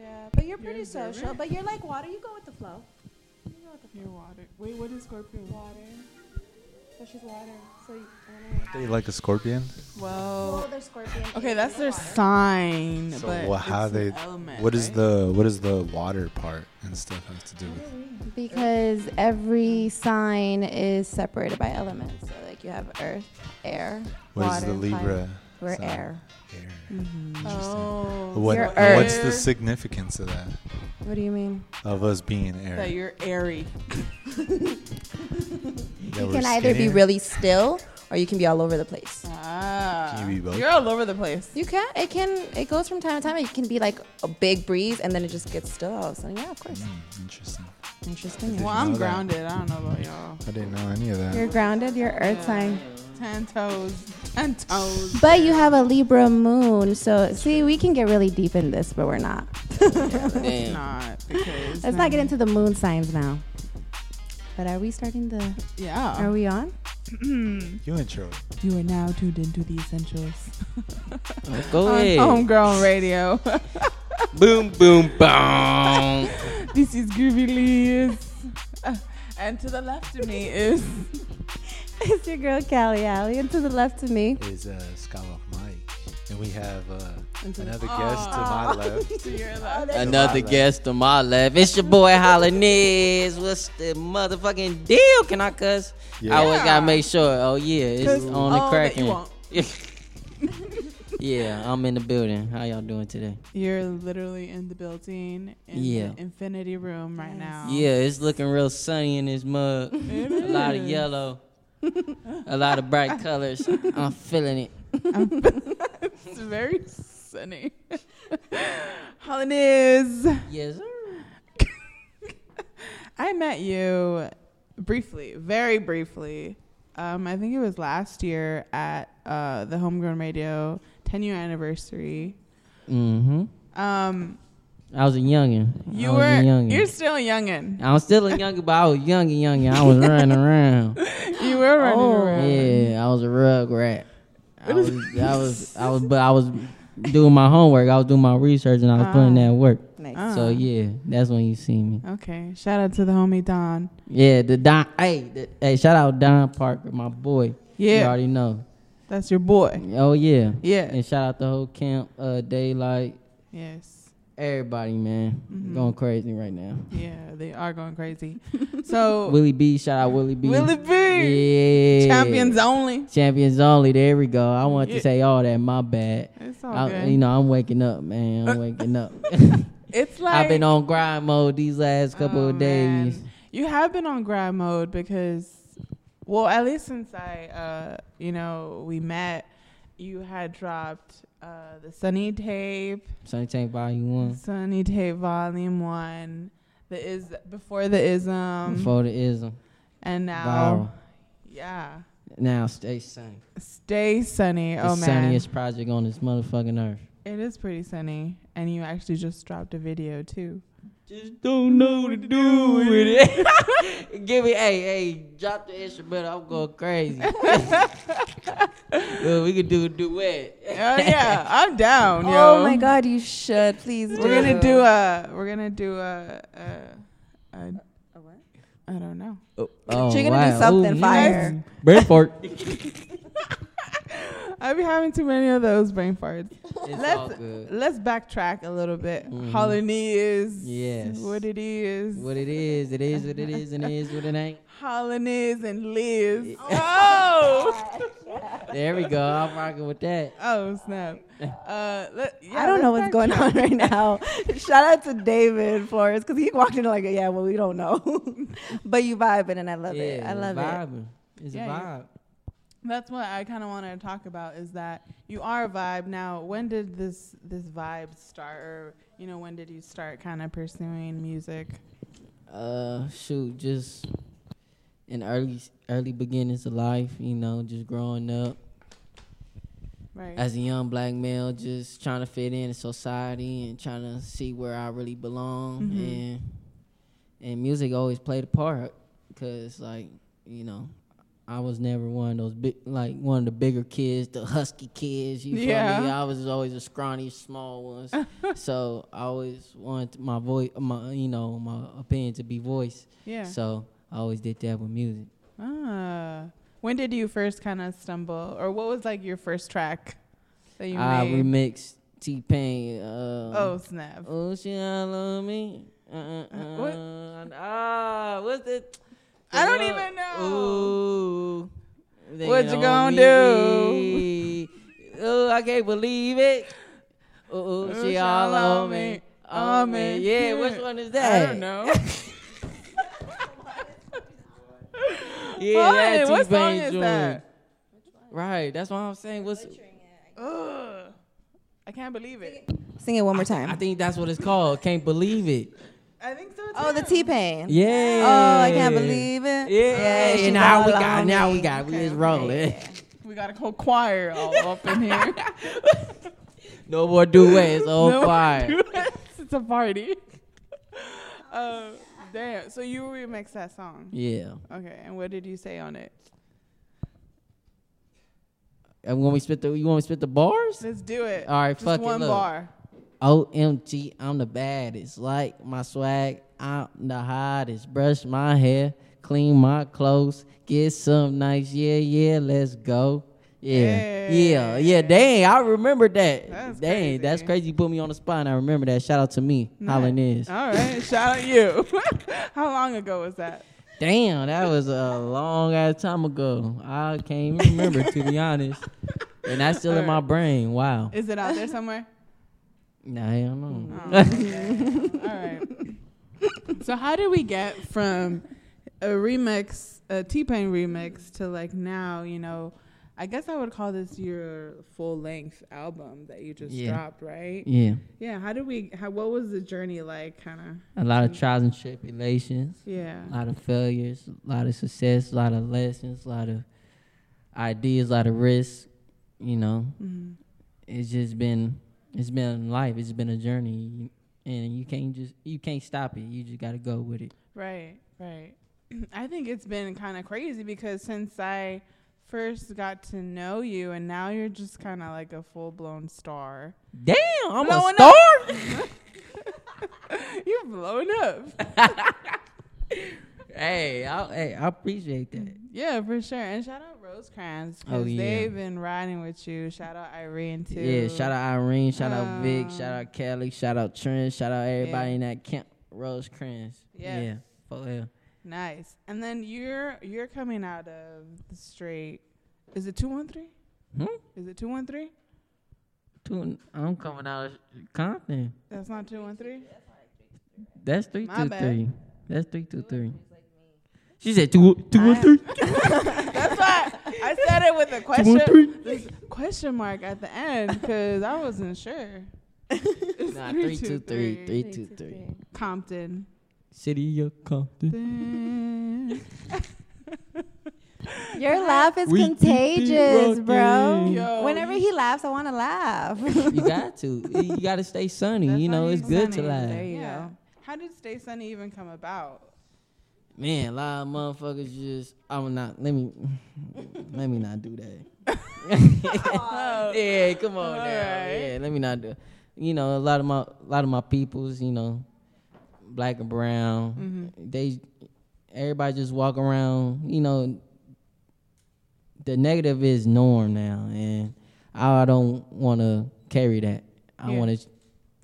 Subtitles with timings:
[0.00, 1.34] Yeah, but you're pretty You're social.
[1.34, 2.08] But you're like water.
[2.08, 2.82] You go with the flow.
[3.46, 4.42] You go with the You're water.
[4.58, 5.40] Wait, what is Scorpio?
[5.50, 5.74] water.
[6.98, 7.50] So she's water.
[7.86, 8.80] So you, I don't know.
[8.80, 9.62] They like a scorpion.
[9.98, 11.24] Well, Well, they're scorpion.
[11.34, 12.02] okay, that's their water.
[12.02, 13.12] sign.
[13.12, 14.96] So but wha- how it's an they- element, What is right?
[14.96, 18.34] the what is the water part and stuff has to do with?
[18.36, 22.28] Because every sign is separated by elements.
[22.28, 23.24] So like you have earth,
[23.64, 24.02] air,
[24.34, 25.28] What is water, the fire.
[25.60, 25.68] Libra?
[25.68, 25.98] We're sign?
[25.98, 26.20] air.
[26.54, 26.68] Air.
[26.92, 27.46] Mm-hmm.
[27.46, 28.66] Oh, What, You're
[28.96, 30.48] what's the significance of that?
[31.04, 31.64] What do you mean?
[31.84, 32.76] Of us being air?
[32.76, 33.66] that you're airy.
[36.10, 37.78] That you we're can either be really still
[38.10, 39.24] or you can be all over the place.
[39.28, 40.58] Ah, Can you be both?
[40.58, 41.48] You're all over the place.
[41.54, 41.86] You can.
[41.94, 42.28] It can.
[42.56, 43.36] It goes from time to time.
[43.36, 46.18] It can be like a big breeze, and then it just gets still all of
[46.18, 46.36] a sudden.
[46.36, 46.80] Yeah, of course.
[46.80, 47.64] Mm, interesting.
[48.06, 48.56] Interesting.
[48.62, 48.98] Well, I'm know that?
[48.98, 49.46] grounded.
[49.46, 50.38] I don't know about y'all.
[50.48, 51.34] I didn't know any of that.
[51.34, 51.94] You're grounded.
[51.94, 52.80] You're Earth sign.
[53.20, 53.92] Ten toes.
[54.34, 55.14] Ten toes.
[55.20, 58.92] But you have a Libra moon, so see, we can get really deep in this,
[58.94, 59.46] but we're not.
[59.82, 60.72] It's Damn.
[60.72, 61.84] not because.
[61.84, 63.38] Let's not get into the moon signs now.
[64.56, 65.54] But are we starting the?
[65.76, 66.16] Yeah.
[66.24, 66.72] Are we on?
[67.22, 68.28] You intro.
[68.62, 70.50] You are now tuned into the essentials
[71.72, 72.18] Go on ahead.
[72.20, 73.38] Homegrown Radio.
[74.34, 76.28] boom, boom, boom.
[76.74, 78.16] this is Groovy Liz.
[78.84, 78.94] Uh,
[79.38, 80.84] and to the left of me is
[82.12, 84.36] it's your girl Callie Alley, and to the left of me.
[84.42, 85.76] Is uh, Skylock Mike,
[86.30, 86.98] and we have uh,
[87.44, 89.20] And to the- another guest to my left.
[89.20, 89.92] to left.
[89.94, 90.50] Another left.
[90.50, 91.56] guest to my left.
[91.56, 93.38] It's your boy Holland Izz.
[93.38, 95.24] What's the motherfucking deal?
[95.26, 95.92] Can I cuss?
[96.20, 96.38] Yeah.
[96.38, 97.38] I always gotta make sure.
[97.40, 99.06] Oh yeah, it's Cause on the all that you cracking.
[99.06, 99.30] want.
[101.20, 102.48] yeah, I'm in the building.
[102.48, 103.36] How y'all doing today?
[103.52, 106.08] You're literally in the building in Yeah.
[106.14, 107.66] the infinity room right now.
[107.68, 109.90] Yeah, it's looking real sunny in this mug.
[109.92, 111.40] It A lot of yellow.
[112.46, 113.66] A lot of bright colors.
[113.96, 114.70] I'm feeling it.
[116.26, 117.72] It's very sunny.
[119.18, 120.26] Holland Izz.
[120.50, 121.66] Yes, sir.
[123.18, 124.28] I met you
[124.78, 126.56] briefly, very briefly.
[126.96, 132.34] Um, I think it was last year at uh, the Homegrown Radio 10 year anniversary.
[132.88, 133.44] Mm-hmm.
[133.80, 134.38] Um,
[134.94, 135.68] I was a youngin.
[135.92, 136.72] you were youngin.
[136.72, 137.80] you're still a youngin.
[137.80, 139.72] I was still a youngin, but I was young and youngin.
[139.72, 140.98] I was running around.
[141.40, 142.12] You were running Oh.
[142.22, 142.50] around.
[142.50, 144.04] Yeah, I was a rug rat.
[144.66, 146.50] I was, I was, I was, but I was
[147.00, 147.88] doing my homework.
[147.88, 149.46] I was doing my research and I was putting Ah.
[149.48, 149.78] that work.
[149.98, 150.14] Nice.
[150.18, 150.34] Ah.
[150.34, 152.02] So yeah, that's when you see me.
[152.06, 152.52] Okay.
[152.56, 153.88] Shout out to the homie Don.
[154.06, 154.86] Yeah, the Don.
[154.98, 157.54] Hey, the, hey, shout out Don Parker, my boy.
[157.78, 158.00] Yeah.
[158.00, 158.62] You already know.
[159.08, 159.80] that's your boy.
[159.94, 160.52] Oh yeah.
[160.62, 160.82] Yeah.
[160.92, 163.16] And shout out the whole camp, uh, Daylight,
[163.50, 163.99] Yes.
[164.38, 165.74] Everybody, man, Mhm.
[165.74, 166.76] going crazy right now.
[166.92, 168.38] Yeah, they are going crazy.
[168.84, 170.48] So Willie B, shout out Willie B.
[170.48, 172.06] Willie B, Yeah.
[172.08, 173.04] champions only.
[173.06, 173.92] Champions only.
[173.92, 174.52] There we go.
[174.52, 174.94] I wanted Yeah.
[174.96, 175.58] to say all that.
[175.58, 176.30] My bad.
[176.40, 177.08] It's all I, good.
[177.10, 178.48] you know, I'm waking up, man.
[178.48, 179.12] I'm waking up.
[179.92, 183.18] it's like I've been on grind mode these last couple Oh, of days.
[183.18, 183.30] man.
[183.52, 185.48] You have been on grind mode because,
[186.26, 189.46] well, at least since I, uh, you know, we met,
[189.98, 194.34] you had dropped uh, the Sunny Tape, Sunny Tape Volume One.
[194.36, 196.50] Sunny Tape Volume One,
[196.88, 199.52] the is before the ism, Before the ism.
[200.02, 200.90] and now, Viral.
[201.50, 201.88] yeah,
[202.36, 203.38] Now stay sunny.
[203.58, 204.74] Stay Sunny.
[204.76, 207.00] The oh man, sunniest project on this motherfucking earth.
[207.24, 210.60] it is pretty sunny, and you actually just dropped a video too.
[211.10, 214.14] Just don't know what to do with it.
[214.26, 216.24] Give me, hey, hey, drop the instrument.
[216.24, 217.20] I'm going crazy.
[218.92, 218.92] Well,
[219.42, 220.56] we could do a duet.
[220.68, 222.32] Oh yeah, I'm down, yo.
[222.32, 224.16] Oh my God, you should please.
[224.16, 225.28] We're gonna do a.
[225.32, 226.42] We're gonna do a.
[226.54, 227.72] a, a
[228.86, 229.36] I don't know.
[229.58, 231.64] Oh, You're gonna oh, do something Ooh, fire.
[231.82, 232.32] Brain fart.
[234.60, 236.50] I be having too many of those brain farts.
[236.86, 237.70] It's Let's- all good.
[237.70, 239.30] Let's backtrack a little bit.
[239.30, 239.50] Mhm.
[239.52, 241.16] Hollandy is Yes.
[241.18, 242.16] what it is.
[242.16, 244.58] What it is, it is what it is, and it is what it ain't.
[244.80, 246.56] Holland Izz and Liz.
[246.60, 247.96] Oh,
[248.72, 249.20] There we go.
[249.20, 250.32] I'm rocking with that.
[250.42, 251.18] oh snap.
[251.40, 254.18] Uh, let, yeah, I don't know what's going on right now.
[254.58, 257.98] Shout out to David Flores because he walked in like, yeah, well, we don't know,
[258.84, 260.22] but you vibing and I love it.
[260.22, 261.04] I it's love it.
[261.46, 262.04] It's Yeah, a you- vibe.
[262.82, 266.06] That's what I kind of wanted to talk about is that you are a vibe
[266.06, 266.40] now.
[266.40, 270.50] When did this this vibe start, or you know, when did you start kind of
[270.50, 271.68] pursuing music?
[272.52, 274.06] Uh, shoot, just
[275.08, 275.60] in early
[275.90, 278.56] early beginnings of life, you know, just growing up
[280.14, 280.38] Right.
[280.38, 284.52] as a young black male, just trying to fit in society and trying to see
[284.52, 285.98] where I really belong, Mhm.
[285.98, 286.40] and
[287.42, 288.92] and music always played a part,
[289.36, 290.08] cause like
[290.46, 290.88] you know,
[291.50, 294.88] I was never one of those big, like one of the bigger kids, the husky
[294.94, 295.44] kids.
[295.44, 296.08] You feel me?
[296.08, 298.14] I was always a scrawny, small ones.
[298.54, 303.08] so I always wanted my voice, my you know, my opinion to be voiced.
[303.24, 303.42] Yeah.
[303.44, 305.26] So I always did that with music.
[305.58, 306.44] ah.
[306.82, 310.16] When did you first kind of stumble, or what was like your first track
[310.78, 311.44] that you I made?
[311.44, 313.02] remixed T Pain.
[313.02, 314.24] Uh, oh snap!
[314.28, 315.84] oh, she love me.
[316.10, 316.92] Uh, uh, what?
[316.94, 318.84] uh, Ah, what's the?
[319.52, 320.44] I don't the- even know.
[320.46, 321.70] Ooh.
[322.46, 324.68] What you on gonna me.
[325.20, 326.72] Oh, I can't believe it.
[327.52, 329.20] Oh, Ooh, she all on me.
[329.48, 330.18] On me.
[330.18, 331.42] Yeah, which one is that?
[331.42, 331.92] I don't know.
[335.58, 337.02] Yeah, Hey, that what song T-Pain is joint.
[337.02, 337.44] that?
[338.30, 339.44] Right, that's what I'm saying.
[339.44, 339.66] What's
[340.38, 341.12] Ugh.
[341.86, 342.64] I can't believe it.
[342.98, 343.68] Sing it one more time.
[343.70, 344.80] I think that's what it's called.
[344.80, 345.72] Can't believe it.
[346.22, 346.72] I think so too.
[346.76, 347.66] oh, the T Pain.
[347.70, 348.22] Yeah.
[348.26, 349.70] Oh, I can't believe it.
[349.70, 352.20] Yeah, she's now we got, now we got, we Okay, just okay.
[352.20, 352.74] rolling.
[353.24, 355.34] We got a whole choir all up in here.
[356.88, 358.66] No more duets, on No fire.
[358.68, 359.16] duets.
[359.38, 360.14] it's a party.
[361.52, 361.90] Uh,
[362.32, 362.70] damn.
[362.70, 364.06] So you remixed that song.
[364.12, 364.52] Yeah.
[364.72, 365.00] Okay.
[365.04, 366.12] And what did you say on it?
[369.02, 370.80] And when we spit the, you want me to spit the bars?
[370.84, 371.48] Let's do it.
[371.48, 372.68] All right, Just fuck it, one bar.
[373.20, 375.18] OMG, I'm the baddest.
[375.18, 377.92] Like my swag, I'm the hottest.
[377.92, 381.72] Brush my hair, clean my clothes, get some nice.
[381.72, 383.24] Yeah, yeah, let's go.
[383.62, 385.02] Yeah, yeah, yeah.
[385.02, 386.50] Dang, I remember that.
[386.50, 387.46] That's Dang, that's crazy.
[387.46, 387.66] crazy.
[387.66, 389.02] You put me on the spot, and I remember that.
[389.02, 389.92] Shout out to me, Nice.
[389.92, 390.48] Holland Izz.
[390.48, 391.02] All right.
[391.02, 391.86] Shout out to you.
[392.54, 393.64] How long ago was that?
[393.98, 396.80] Damn, that was a long ass time ago.
[396.82, 398.82] I can't even remember to be honest.
[399.42, 400.70] And that's still in my brain.
[400.70, 401.10] Wow.
[401.12, 402.06] Is it out there somewhere?
[403.04, 404.00] Nah, I don't know.
[404.12, 405.10] Oh, okay.
[405.28, 406.84] All right.
[406.84, 408.42] So how did we get from
[409.02, 412.22] a remix, a T Pain remix, to like now?
[412.22, 412.72] You know,
[413.18, 416.90] I guess I would call this your full length album that you just Yeah.
[416.92, 417.62] dropped, right?
[417.66, 418.38] Yeah, Yeah.
[418.38, 418.90] How did we?
[418.98, 420.42] How, what was the journey like?
[420.42, 421.02] Kind of.
[421.02, 422.78] a lot of trials and tribulations.
[422.84, 423.22] Yeah.
[423.30, 426.64] a lot of failures, a lot of success, a lot of lessons, a lot of
[427.56, 428.86] ideas, a lot of risks.
[429.38, 430.34] You know, Mhm.
[430.86, 431.80] it's just been
[432.14, 432.96] it's been life.
[432.96, 434.10] It's been a journey,
[434.44, 436.22] and you can't just you can't stop it.
[436.22, 437.34] You just got to go with it.
[437.54, 437.96] Right.
[438.18, 438.54] Right.
[439.12, 441.82] I think it's been kind of crazy because since I
[442.28, 446.08] first got to know you, and now you're just kind of like a full blown
[446.08, 446.74] star.
[447.04, 447.16] Damn,
[447.50, 448.88] I'm Blowing a star.
[450.46, 451.48] You're blown up.
[453.54, 455.48] hey, I, hey, I appreciate that.
[455.72, 456.38] Yeah, for sure.
[456.38, 458.16] And shout out Rosecrans because Oh, yeah.
[458.22, 459.70] they've been riding with you.
[459.70, 460.80] Shout out Irene too.
[460.80, 464.52] Yeah, shout out Irene, shout out Vic, Um, shout out Kelly, shout out Trent, shout
[464.52, 465.14] out everybody Yeah.
[465.14, 465.66] in that camp.
[465.90, 466.80] Rosecrans.
[466.94, 467.20] Yeah.
[467.20, 467.34] Yeah,
[467.68, 468.08] for real.
[468.44, 468.96] Nice.
[469.08, 472.20] And then you're you're coming out of the straight.
[472.74, 473.48] Is it two one three?
[473.96, 474.06] Hmm?
[474.36, 475.10] Is it two one three?
[476.24, 477.52] Two, I'm coming out of
[477.92, 478.52] Compton.
[478.70, 479.62] That's not two one three.
[480.84, 481.60] That's three My two bad.
[481.60, 481.88] three.
[482.28, 483.12] That's three two three.
[484.20, 485.36] She said two two one three.
[485.56, 488.66] That's why I said it with a question three.
[488.84, 492.22] this question mark at the end because I wasn't sure.
[492.70, 494.46] It's Nah, three two three.
[494.46, 495.26] Three two three.
[495.54, 496.26] Compton.
[496.70, 499.20] City of Compton.
[501.38, 504.10] Your laugh is We contagious, bro.
[504.12, 506.18] Yo, Whenever he laughs, I want to laugh.
[506.54, 507.22] You got to.
[507.32, 508.48] You got to stay sunny.
[508.48, 509.68] That's you know, you it's good to laugh.
[509.70, 510.18] There you Yeah.
[510.28, 510.36] go.
[510.62, 512.49] How did Stay Sunny even come about?
[513.36, 515.14] Man, a lot of motherfuckers just.
[515.28, 515.80] I'm not.
[515.82, 516.12] Let me.
[517.12, 517.98] let me not do that.
[519.94, 520.82] yeah, come on now.
[520.82, 521.40] Alright.
[521.40, 522.14] Yeah, let me not do.
[522.56, 524.60] You know, a lot of my, a lot of my peoples.
[524.60, 525.04] You know,
[525.82, 526.92] black and brown.
[526.92, 527.50] Mm-hmm.
[527.50, 527.80] They,
[528.54, 530.10] everybody just walk around.
[530.10, 530.60] You know,
[532.24, 534.34] the negative is norm now, and
[534.74, 536.84] I don't want to carry that.
[537.18, 537.38] I Yeah.
[537.38, 537.66] want to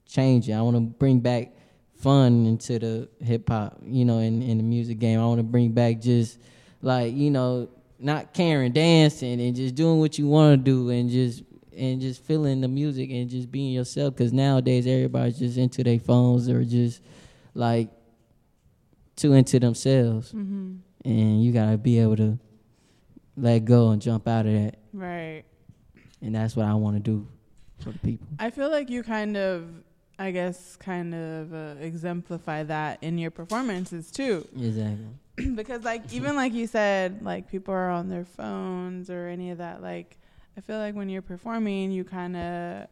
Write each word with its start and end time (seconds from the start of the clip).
change 0.07 0.49
it. 0.49 0.53
I 0.53 0.61
want 0.63 0.77
to 0.77 0.81
bring 0.81 1.21
back 1.21 1.56
fun 1.99 2.47
into 2.47 2.79
the 2.79 3.09
hip 3.25 3.49
hop, 3.49 3.79
you 3.85 4.05
know, 4.05 4.19
in, 4.19 4.43
in 4.43 4.59
the 4.59 4.63
music 4.65 4.99
game. 4.99 5.19
I 5.21 5.25
want 5.27 5.39
to 5.39 5.43
bring 5.45 5.73
back 5.73 6.01
just 6.01 6.39
like, 6.83 7.15
you 7.15 7.31
know, 7.31 7.69
not 7.99 8.35
caring, 8.35 8.73
dancing 8.73 9.41
and 9.41 9.57
just 9.57 9.75
doing 9.75 9.99
what 9.99 10.19
you 10.19 10.29
want 10.29 10.53
to 10.53 10.71
do 10.71 10.91
and 10.91 11.09
just 11.11 11.43
and 11.77 12.01
just 12.01 12.23
feeling 12.25 12.61
the 12.61 12.69
music 12.69 13.11
and 13.11 13.29
just 13.29 13.51
being 13.51 13.73
yourself 13.73 14.17
cuz 14.17 14.33
nowadays 14.33 14.87
everybody's 14.87 15.39
just 15.39 15.59
into 15.59 15.83
their 15.85 15.99
phones 15.99 16.49
or 16.49 16.65
just 16.65 17.01
like 17.55 17.91
too 19.17 19.33
into 19.35 19.59
themselves 19.59 20.33
Mm-hmm. 20.33 20.75
and 21.05 21.43
you 21.45 21.53
got 21.53 21.71
to 21.71 21.79
be 21.79 21.99
able 21.99 22.17
to 22.17 22.39
let 23.37 23.65
go 23.65 23.91
and 23.91 24.01
jump 24.01 24.27
out 24.29 24.47
of 24.47 24.53
that. 24.53 24.77
Right. 24.93 25.45
And 26.23 26.35
that's 26.35 26.57
what 26.57 26.67
I 26.67 26.75
want 26.75 26.97
to 26.97 27.01
do 27.01 27.27
for 27.81 27.93
the 27.93 27.99
people. 27.99 28.27
I 28.39 28.51
feel 28.51 28.71
like 28.71 28.89
you 28.91 29.03
kind 29.03 29.37
of, 29.37 29.65
I 30.19 30.31
guess, 30.31 30.77
kind 30.77 31.15
of 31.15 31.53
uh, 31.53 31.75
exemplify 31.81 32.63
that 32.65 33.03
in 33.03 33.19
your 33.19 33.31
performances 33.31 34.11
too. 34.11 34.47
Exactly. 34.59 35.07
because, 35.55 35.85
like, 35.85 36.11
even 36.13 36.37
like 36.37 36.55
you 36.55 36.67
said, 36.67 37.23
like 37.23 37.51
people 37.51 37.75
are 37.75 37.91
on 37.91 38.09
their 38.09 38.25
phones 38.25 39.11
or 39.11 39.27
any 39.29 39.51
of 39.51 39.59
that. 39.59 39.83
Like, 39.83 40.17
I 40.57 40.63
feel 40.63 40.79
like 40.79 40.95
when 40.95 41.09
you're 41.11 41.21
performing, 41.23 41.91
you 41.93 42.03
kind 42.05 42.35
of 42.37 42.87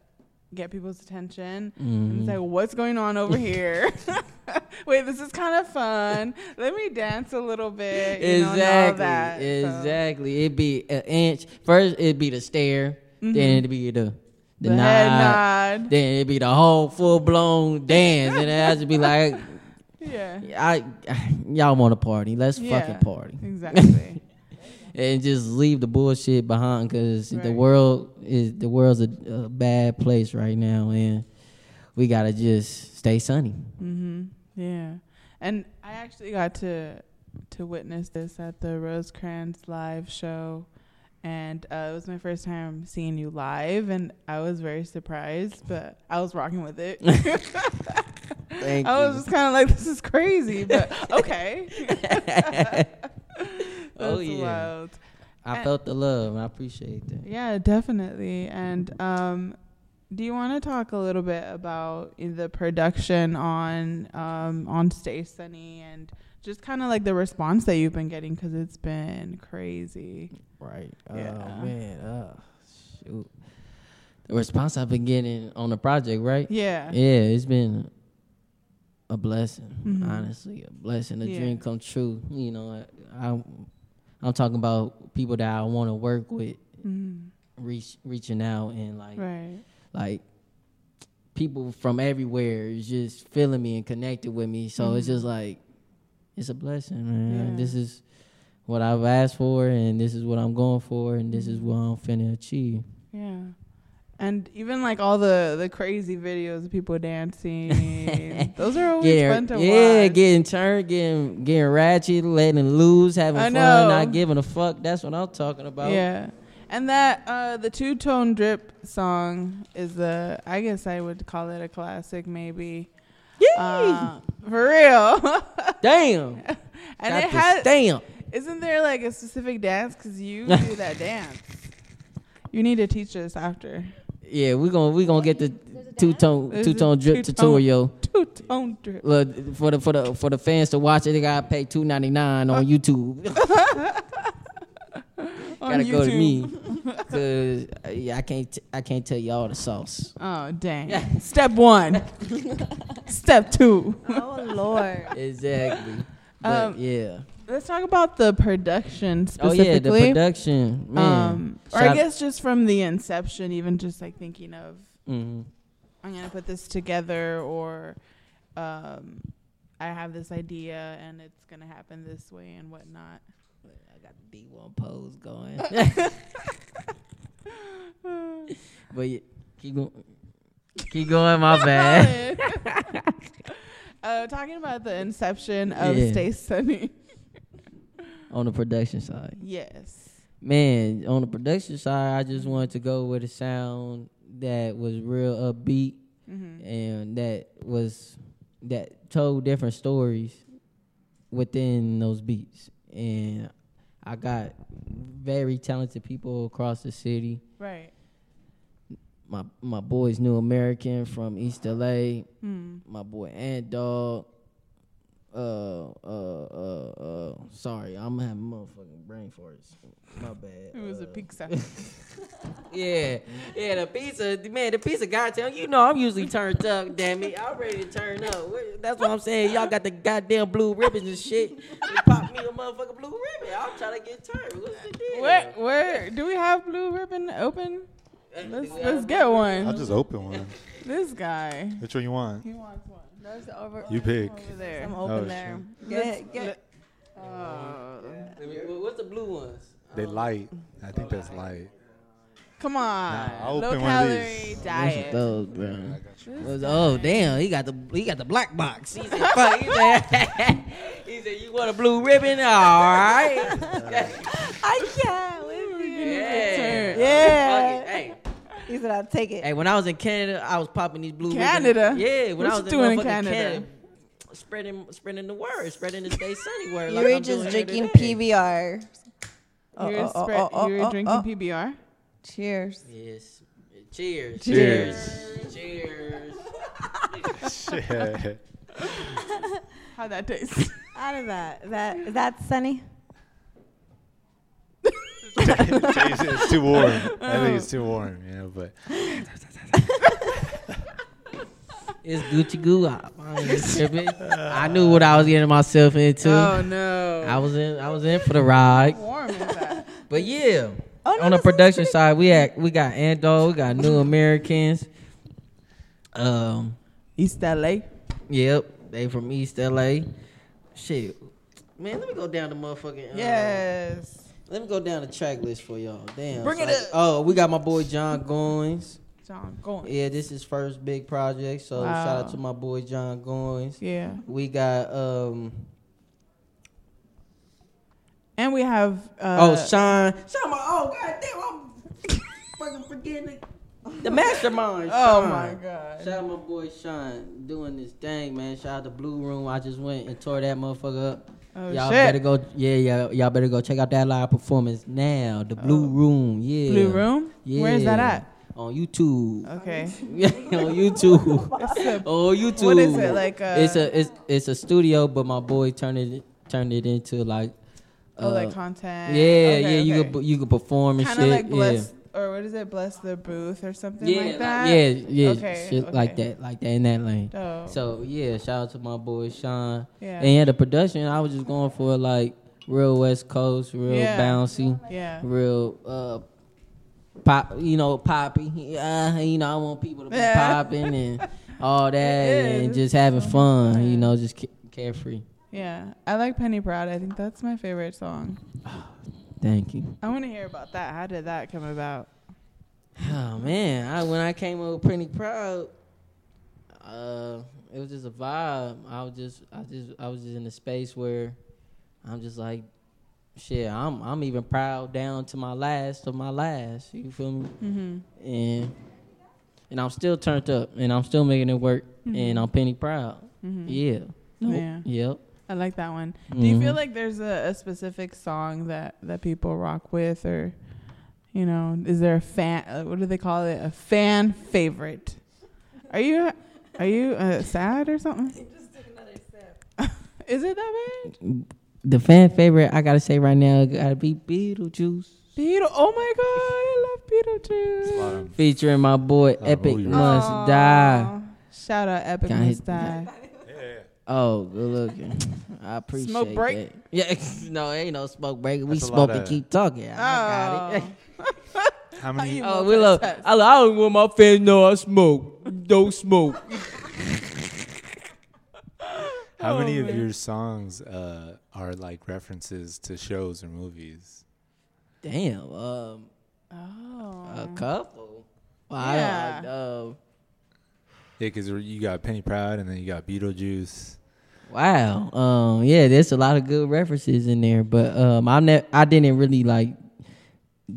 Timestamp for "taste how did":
290.27-291.29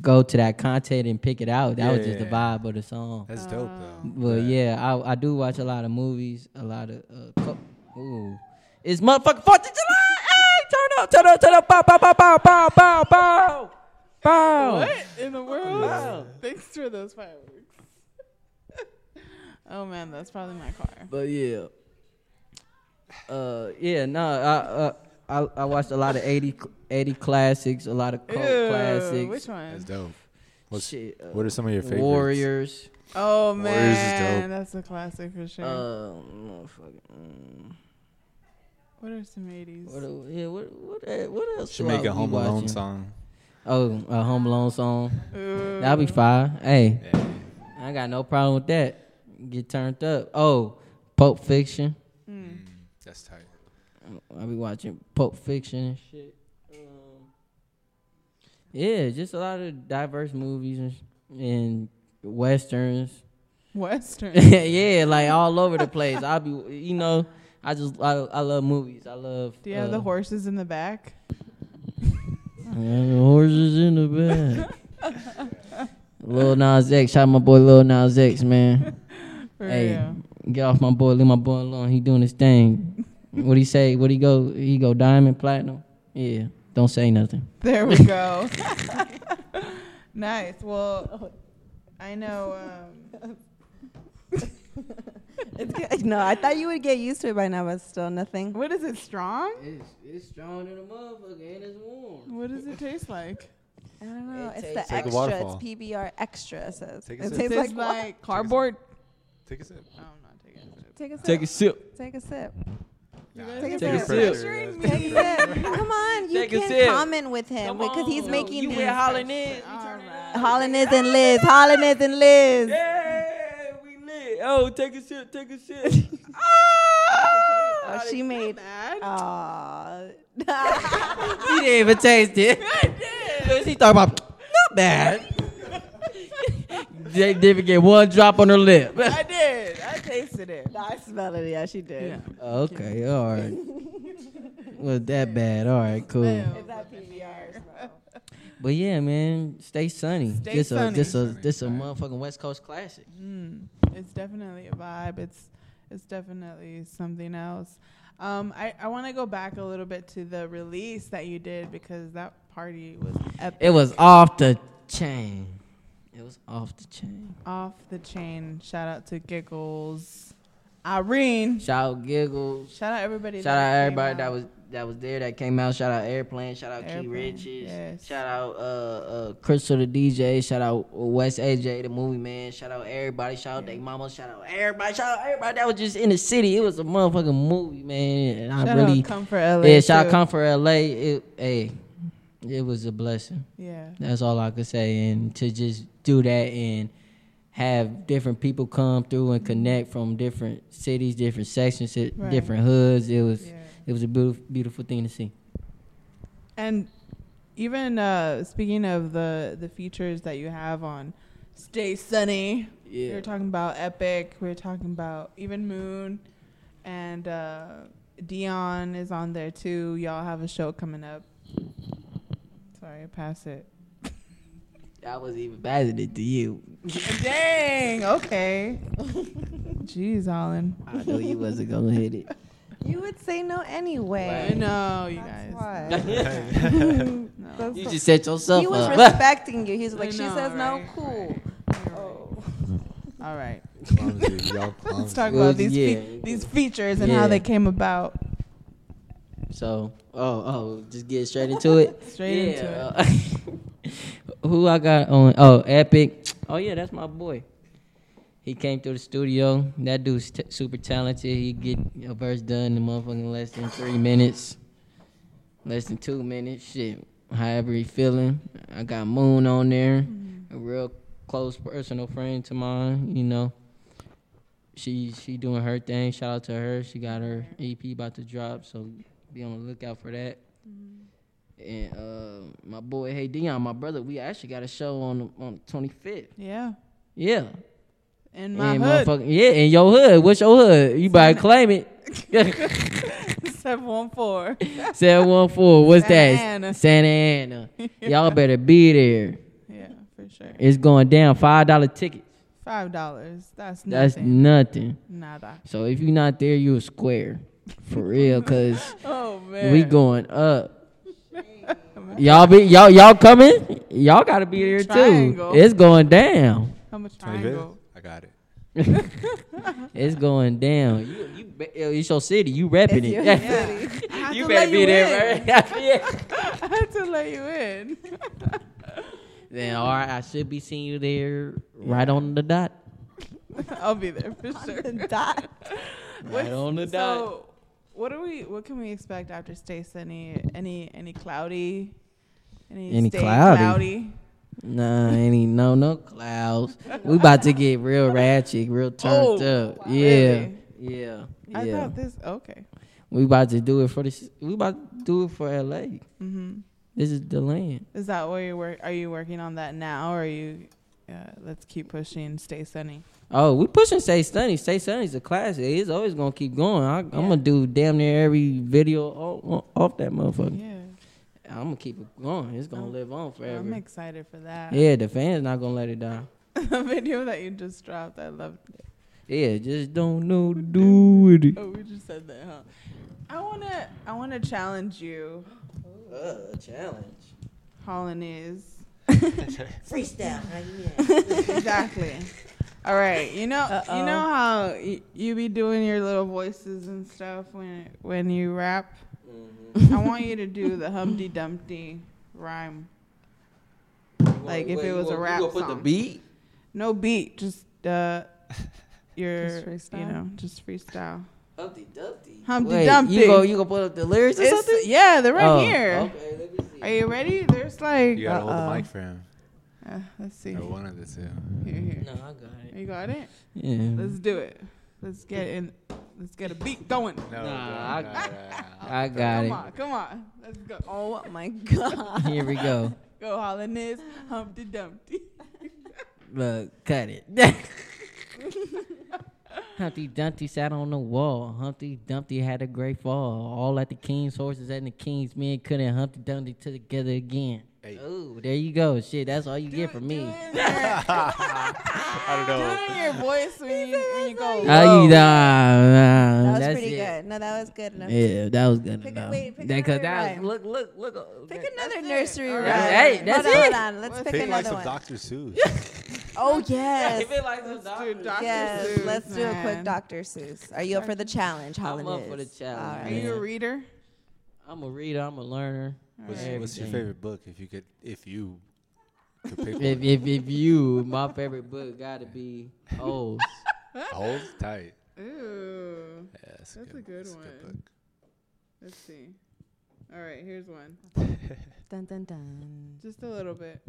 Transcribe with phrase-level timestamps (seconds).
[0.01, 1.77] go to that content and pick it out.
[1.77, 2.69] That yeah, was just yeah, the vibe yeah.
[2.69, 3.27] of the song.
[3.29, 3.85] That's dope though.
[3.85, 7.41] Uh, but yeah, I I do watch a lot of movies, a lot of uh,
[7.43, 7.59] co-
[7.99, 8.39] ooh.
[8.85, 10.17] It's motherfucking 4th of July.
[10.29, 11.69] Hey, turn up, turn up, turn up.
[11.69, 13.71] Bow, bow, bow, bow, bow, bow, bow.
[14.23, 14.79] Bow.
[14.79, 15.83] What in the world?
[15.83, 16.27] Wow.
[16.41, 17.68] Thanks for those fireworks
[19.71, 21.07] oh man, that's probably my car.
[21.11, 21.67] But yeah,
[23.29, 24.93] uh, yeah, no, I uh,
[25.29, 26.55] I I watched a lot of 80,
[26.91, 29.29] 80 classics, a lot of cult Ew, classics.
[29.29, 29.73] Which one?
[29.73, 30.13] That's dope.
[30.69, 32.03] What's, Shit, uh, what are some of your favorites?
[32.03, 32.91] Warriors.
[33.17, 33.65] Oh man.
[33.65, 34.51] Warriors is man, dope.
[34.51, 35.65] that's a classic for sure.
[35.65, 37.73] Motherfucking, mm,
[39.01, 39.89] what are some eighties?
[39.91, 41.73] what, uh, yeah, what, what, uh, what else?
[41.73, 42.69] Should I make a Home Alone watching?
[42.69, 43.13] song.
[43.65, 45.11] Oh, a Home Alone song.
[45.33, 46.51] That'll be fine.
[46.63, 47.25] Hey, Yeah.
[47.81, 49.08] I got no problem with that.
[49.49, 50.31] Get turned up.
[50.35, 50.79] Oh,
[51.17, 51.95] Pulp Fiction.
[52.29, 52.59] Mm,
[53.05, 53.43] that's tight.
[54.39, 56.35] I'll be watching Pulp Fiction and shit.
[56.73, 57.27] Um,
[58.73, 60.95] yeah, just a lot of diverse movies and,
[61.41, 61.89] and
[62.23, 63.11] westerns.
[63.75, 64.33] Western.
[64.35, 66.23] yeah, like all over the place.
[66.23, 67.27] I'll be, you know,
[67.63, 69.07] I just I, I love movies.
[69.07, 69.57] I love.
[69.63, 71.15] Do you have uh, the horses in the back?
[72.71, 74.69] The horses in the
[75.01, 75.15] back.
[76.21, 79.01] Lil Nas X, shout out my boy Lil Nas X, man.
[79.59, 79.91] For Hey.
[79.97, 80.17] real.
[80.53, 81.91] Get off my boy, leave my boy alone.
[81.91, 83.05] He doing his thing.
[83.33, 83.97] what he say?
[83.97, 84.51] What he go?
[84.53, 85.83] He go diamond, platinum.
[86.15, 86.45] Yeah,
[86.75, 87.47] don't say nothing.
[87.61, 88.49] There we go.
[90.15, 90.55] nice.
[90.63, 91.33] Well,
[92.01, 92.57] I know.
[93.23, 93.37] Um,
[95.61, 96.03] It's.
[96.05, 98.53] No, I thought you would get used to it by now, but still nothing.
[98.53, 98.97] what is it?
[98.97, 99.55] Strong?
[99.63, 102.37] It's it's strong in a motherfucker and it's warm.
[102.39, 103.49] What does it taste like?
[104.01, 104.51] I don't know.
[104.51, 105.55] It It's the tastes like extra.
[105.55, 106.59] It's PBR extra.
[106.69, 107.05] It says.
[107.07, 107.27] Take it.
[107.27, 108.77] It tastes tastes like, like, cardboard.
[109.49, 109.85] Take a sip.
[109.97, 110.97] I'm not taking it.
[110.97, 111.25] take a sip.
[111.27, 111.97] Take a sip.
[111.99, 112.53] Take a sip.
[113.35, 114.07] Nah, Take a sip.
[114.07, 114.33] pressure.
[114.33, 115.63] Pressuring That's Take a sip.
[115.65, 116.89] Come on, you Take a can sip.
[116.89, 118.31] comment with him because he's on.
[118.31, 118.77] making You these.
[118.79, 119.63] with Holland Izz.
[119.65, 121.41] Holland Izz and Liz.
[121.41, 122.69] Holland Izz and Liz.
[122.69, 124.39] Yeah, we lit.
[124.43, 125.31] Oh, take a sip.
[125.33, 125.93] Take a sip.
[126.35, 126.41] Ah!
[127.91, 128.57] Oh, she made.
[128.57, 128.99] Bad.
[129.03, 130.01] Aw.
[130.37, 132.61] he didn't even taste it.
[132.63, 133.45] I did.
[133.49, 135.35] Cause he thought about not bad.
[137.13, 138.99] They didn't get one drop on her lip.
[138.99, 139.81] I did.
[139.81, 140.69] I tasted it.
[140.77, 141.51] I smelled it.
[141.51, 142.21] Yeah, she did.
[142.39, 142.45] Yeah.
[142.45, 143.53] okay, all right.
[144.79, 145.67] Was that bad?
[145.67, 146.23] All right, cool.
[146.23, 146.67] Bam.
[146.67, 147.89] that PBR?
[148.61, 150.35] But yeah, man, stay sunny.
[150.35, 153.07] Stay this a this a this a motherfucking West Coast classic.
[153.21, 155.19] Mm, it's definitely a vibe.
[155.19, 155.49] It's
[155.91, 157.79] it's definitely something else.
[158.21, 161.39] Um, I, I want to go back a little bit to the release that you
[161.39, 163.59] did because that party was epic.
[163.61, 165.58] It was off the chain.
[166.19, 167.33] It was off the chain.
[167.47, 168.61] off the chain.
[168.65, 170.35] Shout out to Giggles,
[170.85, 171.61] Irene.
[171.61, 172.75] Shout out Giggles.
[172.75, 173.41] Shout out everybody.
[173.41, 174.19] Shout out everybody out.
[174.19, 175.77] that was that was there that came out.
[175.77, 176.57] Shout out Airplane.
[176.57, 177.71] Shout out Key Riches.
[177.71, 178.05] yes.
[178.05, 180.45] Shout out uh uh Crystal the DJ.
[180.45, 182.51] Shout out West AJ the movie man.
[182.51, 183.37] Shout out everybody.
[183.37, 184.11] Shout out they mama.
[184.11, 184.95] Shout out everybody.
[184.95, 186.57] Shout out everybody that was just in the city.
[186.57, 188.39] It was a motherfucking movie, man.
[188.39, 189.67] And I Shout really out Comfort LA.
[189.67, 189.81] yeah.
[189.81, 190.11] Shout out too.
[190.11, 190.71] Comfort LA.
[190.73, 191.71] It hey,
[192.43, 193.45] it was a blessing.
[193.57, 193.91] Yeah.
[194.01, 195.11] That's all I could say.
[195.11, 196.89] And to just do that and
[197.51, 202.31] have different people come through and connect from different cities, different sections, Right.
[202.31, 203.11] different hoods.
[203.11, 203.55] It was Yeah.
[203.87, 205.33] it was a beautiful beautiful thing to see.
[206.57, 206.89] And
[207.57, 211.13] even uh, speaking of the the features that you have on
[211.55, 214.37] Stay Sunny, we were talking about Epic.
[214.41, 216.21] We were talking about even Moon,
[216.85, 217.69] and uh,
[218.25, 219.97] Dion is on there too.
[219.97, 221.23] Y'all have a show coming up.
[222.81, 223.67] Sorry, pass it.
[225.09, 226.63] I was even passing it to you.
[227.23, 228.05] Dang.
[228.05, 228.79] Okay.
[229.85, 230.77] Jeez, Holland.
[230.87, 232.29] I know you wasn't gonna hit it.
[232.85, 234.49] You would say no anyway.
[234.51, 236.63] I know you That's guys.
[236.63, 237.29] why.
[237.39, 237.57] No.
[237.57, 238.97] That's You the- just set yourself he was up.
[238.97, 239.77] respecting you.
[239.77, 241.37] He's like, I she know, says no, right, cool.
[241.97, 242.43] Oh.
[243.23, 243.61] All right.
[243.97, 247.21] Clumsy, y'all Let's talk Well, about these fe- these features and Yeah.
[247.21, 248.15] how they came about.
[249.51, 252.01] so, oh, oh, just get straight into it.
[252.09, 253.28] Straight into it.
[254.43, 254.51] Into it.
[254.51, 255.35] Who I got on?
[255.39, 256.29] Oh, Epic.
[256.49, 257.43] Oh yeah, that's my boy.
[258.49, 259.71] He came through the studio.
[259.77, 261.37] That dude's t- super talented.
[261.37, 264.57] He get a verse done in motherfucking less than three minutes,
[265.67, 266.65] less than two minutes.
[266.65, 268.41] Shit, however he feeling.
[268.75, 270.55] I got Moon on there, mm-hmm.
[270.55, 270.93] a real
[271.27, 273.15] close personal friend to mine.
[273.15, 273.53] You know,
[274.77, 276.11] she she doing her thing.
[276.13, 276.83] Shout out to her.
[276.83, 278.89] She got her EP about to drop, so
[279.31, 280.39] be on the lookout for that.
[280.67, 281.05] Mm-hmm.
[281.65, 285.61] And uh, my boy, hey Dion, my brother, we actually got a show on on
[285.67, 286.29] the 25th.
[286.37, 286.73] Yeah.
[287.17, 287.45] Yeah,
[288.33, 289.07] In my and hood.
[289.09, 290.23] motherfucking- yeah, in your hood.
[290.23, 291.01] What's your hood?
[291.01, 291.89] You better claim it.
[293.59, 294.95] 714.
[294.95, 295.87] Seven one four.
[295.87, 296.45] What's Santa that?
[296.45, 296.75] Ana.
[296.75, 297.71] Santa Ana.
[298.01, 299.39] Y'all better be there.
[299.69, 300.53] Yeah, for sure.
[300.59, 301.35] It's going down.
[301.35, 302.25] Five dollar tickets.
[302.65, 303.51] Five dollars.
[303.57, 304.43] That's That's nothing.
[304.43, 304.97] nothing.
[305.09, 305.61] Nada.
[305.65, 307.41] So if you're not there, you a square,
[307.85, 308.43] for real.
[308.43, 309.73] Cause Oh man.
[309.73, 310.78] we going up.
[312.17, 313.81] Y'all be y'all y'all coming?
[313.91, 315.53] Y'all gotta be there Triangle.
[315.53, 315.59] too.
[315.59, 316.73] It's going down.
[316.91, 317.21] How much 25th?
[317.21, 317.79] triangle?
[317.95, 318.31] I got it.
[319.95, 321.07] It's going down.
[321.07, 322.51] You you be- it's your city.
[322.53, 323.13] You repping It's it.
[323.13, 324.33] your Yeah.
[324.33, 325.47] You better be you there, in.
[325.47, 325.65] right?
[326.63, 327.97] I had to let you in.
[329.51, 332.73] Then all right, I should be seeing you there right on the dot.
[333.81, 334.83] I'll be there for sure.
[335.09, 335.49] Dot.
[336.25, 337.19] Right on the dot.
[337.19, 337.47] So,
[337.95, 338.43] what do we?
[338.45, 340.39] What can we expect after Stay Sunny?
[340.55, 341.95] Any any cloudy?
[342.71, 344.13] Any, Any stay cloudy?
[344.63, 346.77] Nah, any no no clouds.
[347.05, 349.87] we about to get real ratchet, real turned Oh, up.
[349.87, 349.93] wow.
[349.93, 350.55] Yeah, Really?
[350.81, 351.81] yeah, I yeah.
[351.81, 352.17] thought this.
[352.25, 352.65] Okay.
[353.11, 354.29] We about to do it for this.
[354.41, 356.01] We about to do it for LA.
[356.21, 356.55] Mm-hmm.
[356.97, 357.87] This is the land.
[357.95, 358.81] Is that where you work?
[358.83, 360.67] Are you working on that now, or are you?
[361.09, 362.37] Uh, let's keep pushing.
[362.37, 363.03] Stay sunny.
[363.31, 364.57] Oh, we pushing Stay Sunny.
[364.59, 365.65] Stay Sunny's a classic.
[365.65, 366.83] It's always gonna keep going.
[366.83, 367.21] I, I'm Yeah.
[367.21, 370.59] gonna do damn near every video off, off that motherfucker.
[370.59, 370.75] Yeah.
[371.51, 372.55] I'm gonna keep it going.
[372.55, 373.59] It's gonna I'm- live on forever.
[373.59, 374.73] I'm excited for that.
[374.73, 376.21] Yeah, the fans not gonna let it die.
[376.55, 378.85] the video that you just dropped, I loved it.
[379.27, 381.55] Yeah, just don't know to do with it.
[381.59, 382.61] Oh, we just said that, huh?
[383.31, 385.45] I wanna, I wanna challenge you,
[386.13, 387.05] Uh, challenge.
[387.85, 388.63] Holland Izz.
[389.89, 390.43] Freestyle.
[391.49, 392.15] exactly.
[392.85, 393.99] All right, you know, Uh-oh.
[393.99, 398.55] you know how y- you be doing your little voices and stuff when when you
[398.55, 398.93] rap.
[399.75, 399.95] Mm-hmm.
[399.95, 402.01] I want you to do the Humpty Dumpty
[402.35, 402.89] rhyme.
[404.43, 405.83] Like if it was a rap you gonna put the song.
[405.83, 406.23] beat?
[406.75, 408.23] No beat, just uh,
[409.17, 411.25] your, Just you know, just freestyle.
[411.59, 412.41] Humpty Dumpty.
[412.47, 413.15] Humpty Wait, Dumpty.
[413.15, 414.83] You go, you go put up the lyrics or It's- something?
[414.85, 416.11] yeah, they're right Oh, here.
[416.15, 416.83] Okay, let me see.
[416.83, 417.43] Are you ready?
[417.43, 418.69] There's like, You gotta hold Uh-oh.
[418.71, 419.23] the mic for him,
[419.91, 420.55] uh, let's see.
[420.55, 421.29] or one of the two.
[421.65, 422.03] Here, here.
[422.07, 422.75] No, I got it.
[422.77, 423.29] You got it.
[423.55, 424.03] Yeah.
[424.03, 424.61] Let's do it.
[425.03, 425.73] Let's get in.
[426.19, 427.15] Let's get a beat going.
[427.31, 428.19] No, Nah, I- no, no.
[428.91, 429.51] I got come it.
[429.53, 430.27] on, come on.
[430.43, 430.79] Let's go.
[430.89, 432.23] Oh my god.
[432.27, 432.93] Here we go.
[433.21, 435.21] Go Holland Izz, Humpty Dumpty.
[436.33, 437.25] Look, cut it.
[439.79, 441.55] Humpty Dumpty sat on the wall.
[441.59, 443.47] Humpty Dumpty had a great fall.
[443.59, 447.63] All at the king's horses and the king's men couldn't Humpty Dumpty together again.
[447.83, 447.97] Hey.
[448.03, 449.01] Oh, there you go.
[449.01, 450.17] Shit, that's all you get from me.
[450.19, 450.65] Do it in your-
[452.31, 452.73] I don't do know.
[452.75, 454.67] it in your voice when you, when you go.
[454.67, 455.03] How low.
[455.05, 457.07] you nah, nah, That was that's pretty it.
[457.07, 457.25] good.
[457.27, 458.11] No, that was good enough.
[458.11, 460.45] Yeah, that was good Pick a- wait, pick That- another that- rhyme.
[460.45, 461.17] look, look, look.
[461.17, 462.67] Oh, pick another That's nursery All rhyme.
[462.67, 463.63] Hey, that's hold on, it.
[463.63, 464.01] hold on.
[464.01, 464.85] Let's Let's pick Pick oh, like some one.
[464.85, 465.15] Dr.
[465.15, 466.35] Seuss.
[466.37, 467.23] Oh yes.
[467.23, 468.45] If it like some Let's do doctor- Dr.
[468.45, 469.85] Yes, Seuss, let's do a quick.
[469.85, 470.21] Dr.
[470.23, 470.77] Seuss.
[470.77, 473.83] Are you up for the challenge, I'm up for the challenge, Are you a reader?
[474.69, 475.21] I'm a reader.
[475.21, 475.95] I'm a learner.
[476.27, 476.61] What's, Alright.
[476.61, 477.41] what's your favorite book?
[477.47, 478.59] If you could, if you
[479.47, 480.03] could pick If, one.
[480.03, 483.39] if if you, my favorite book got to be O's.
[484.13, 484.95] Hold tight.
[485.21, 486.27] Ooh.
[486.35, 486.99] Yeah, that's, That's good.
[486.99, 487.83] a good that's one.
[488.83, 489.29] Let's see.
[490.15, 490.97] All right, here's one.
[491.91, 492.99] Dun dun dun.
[493.03, 493.81] Just a little bit.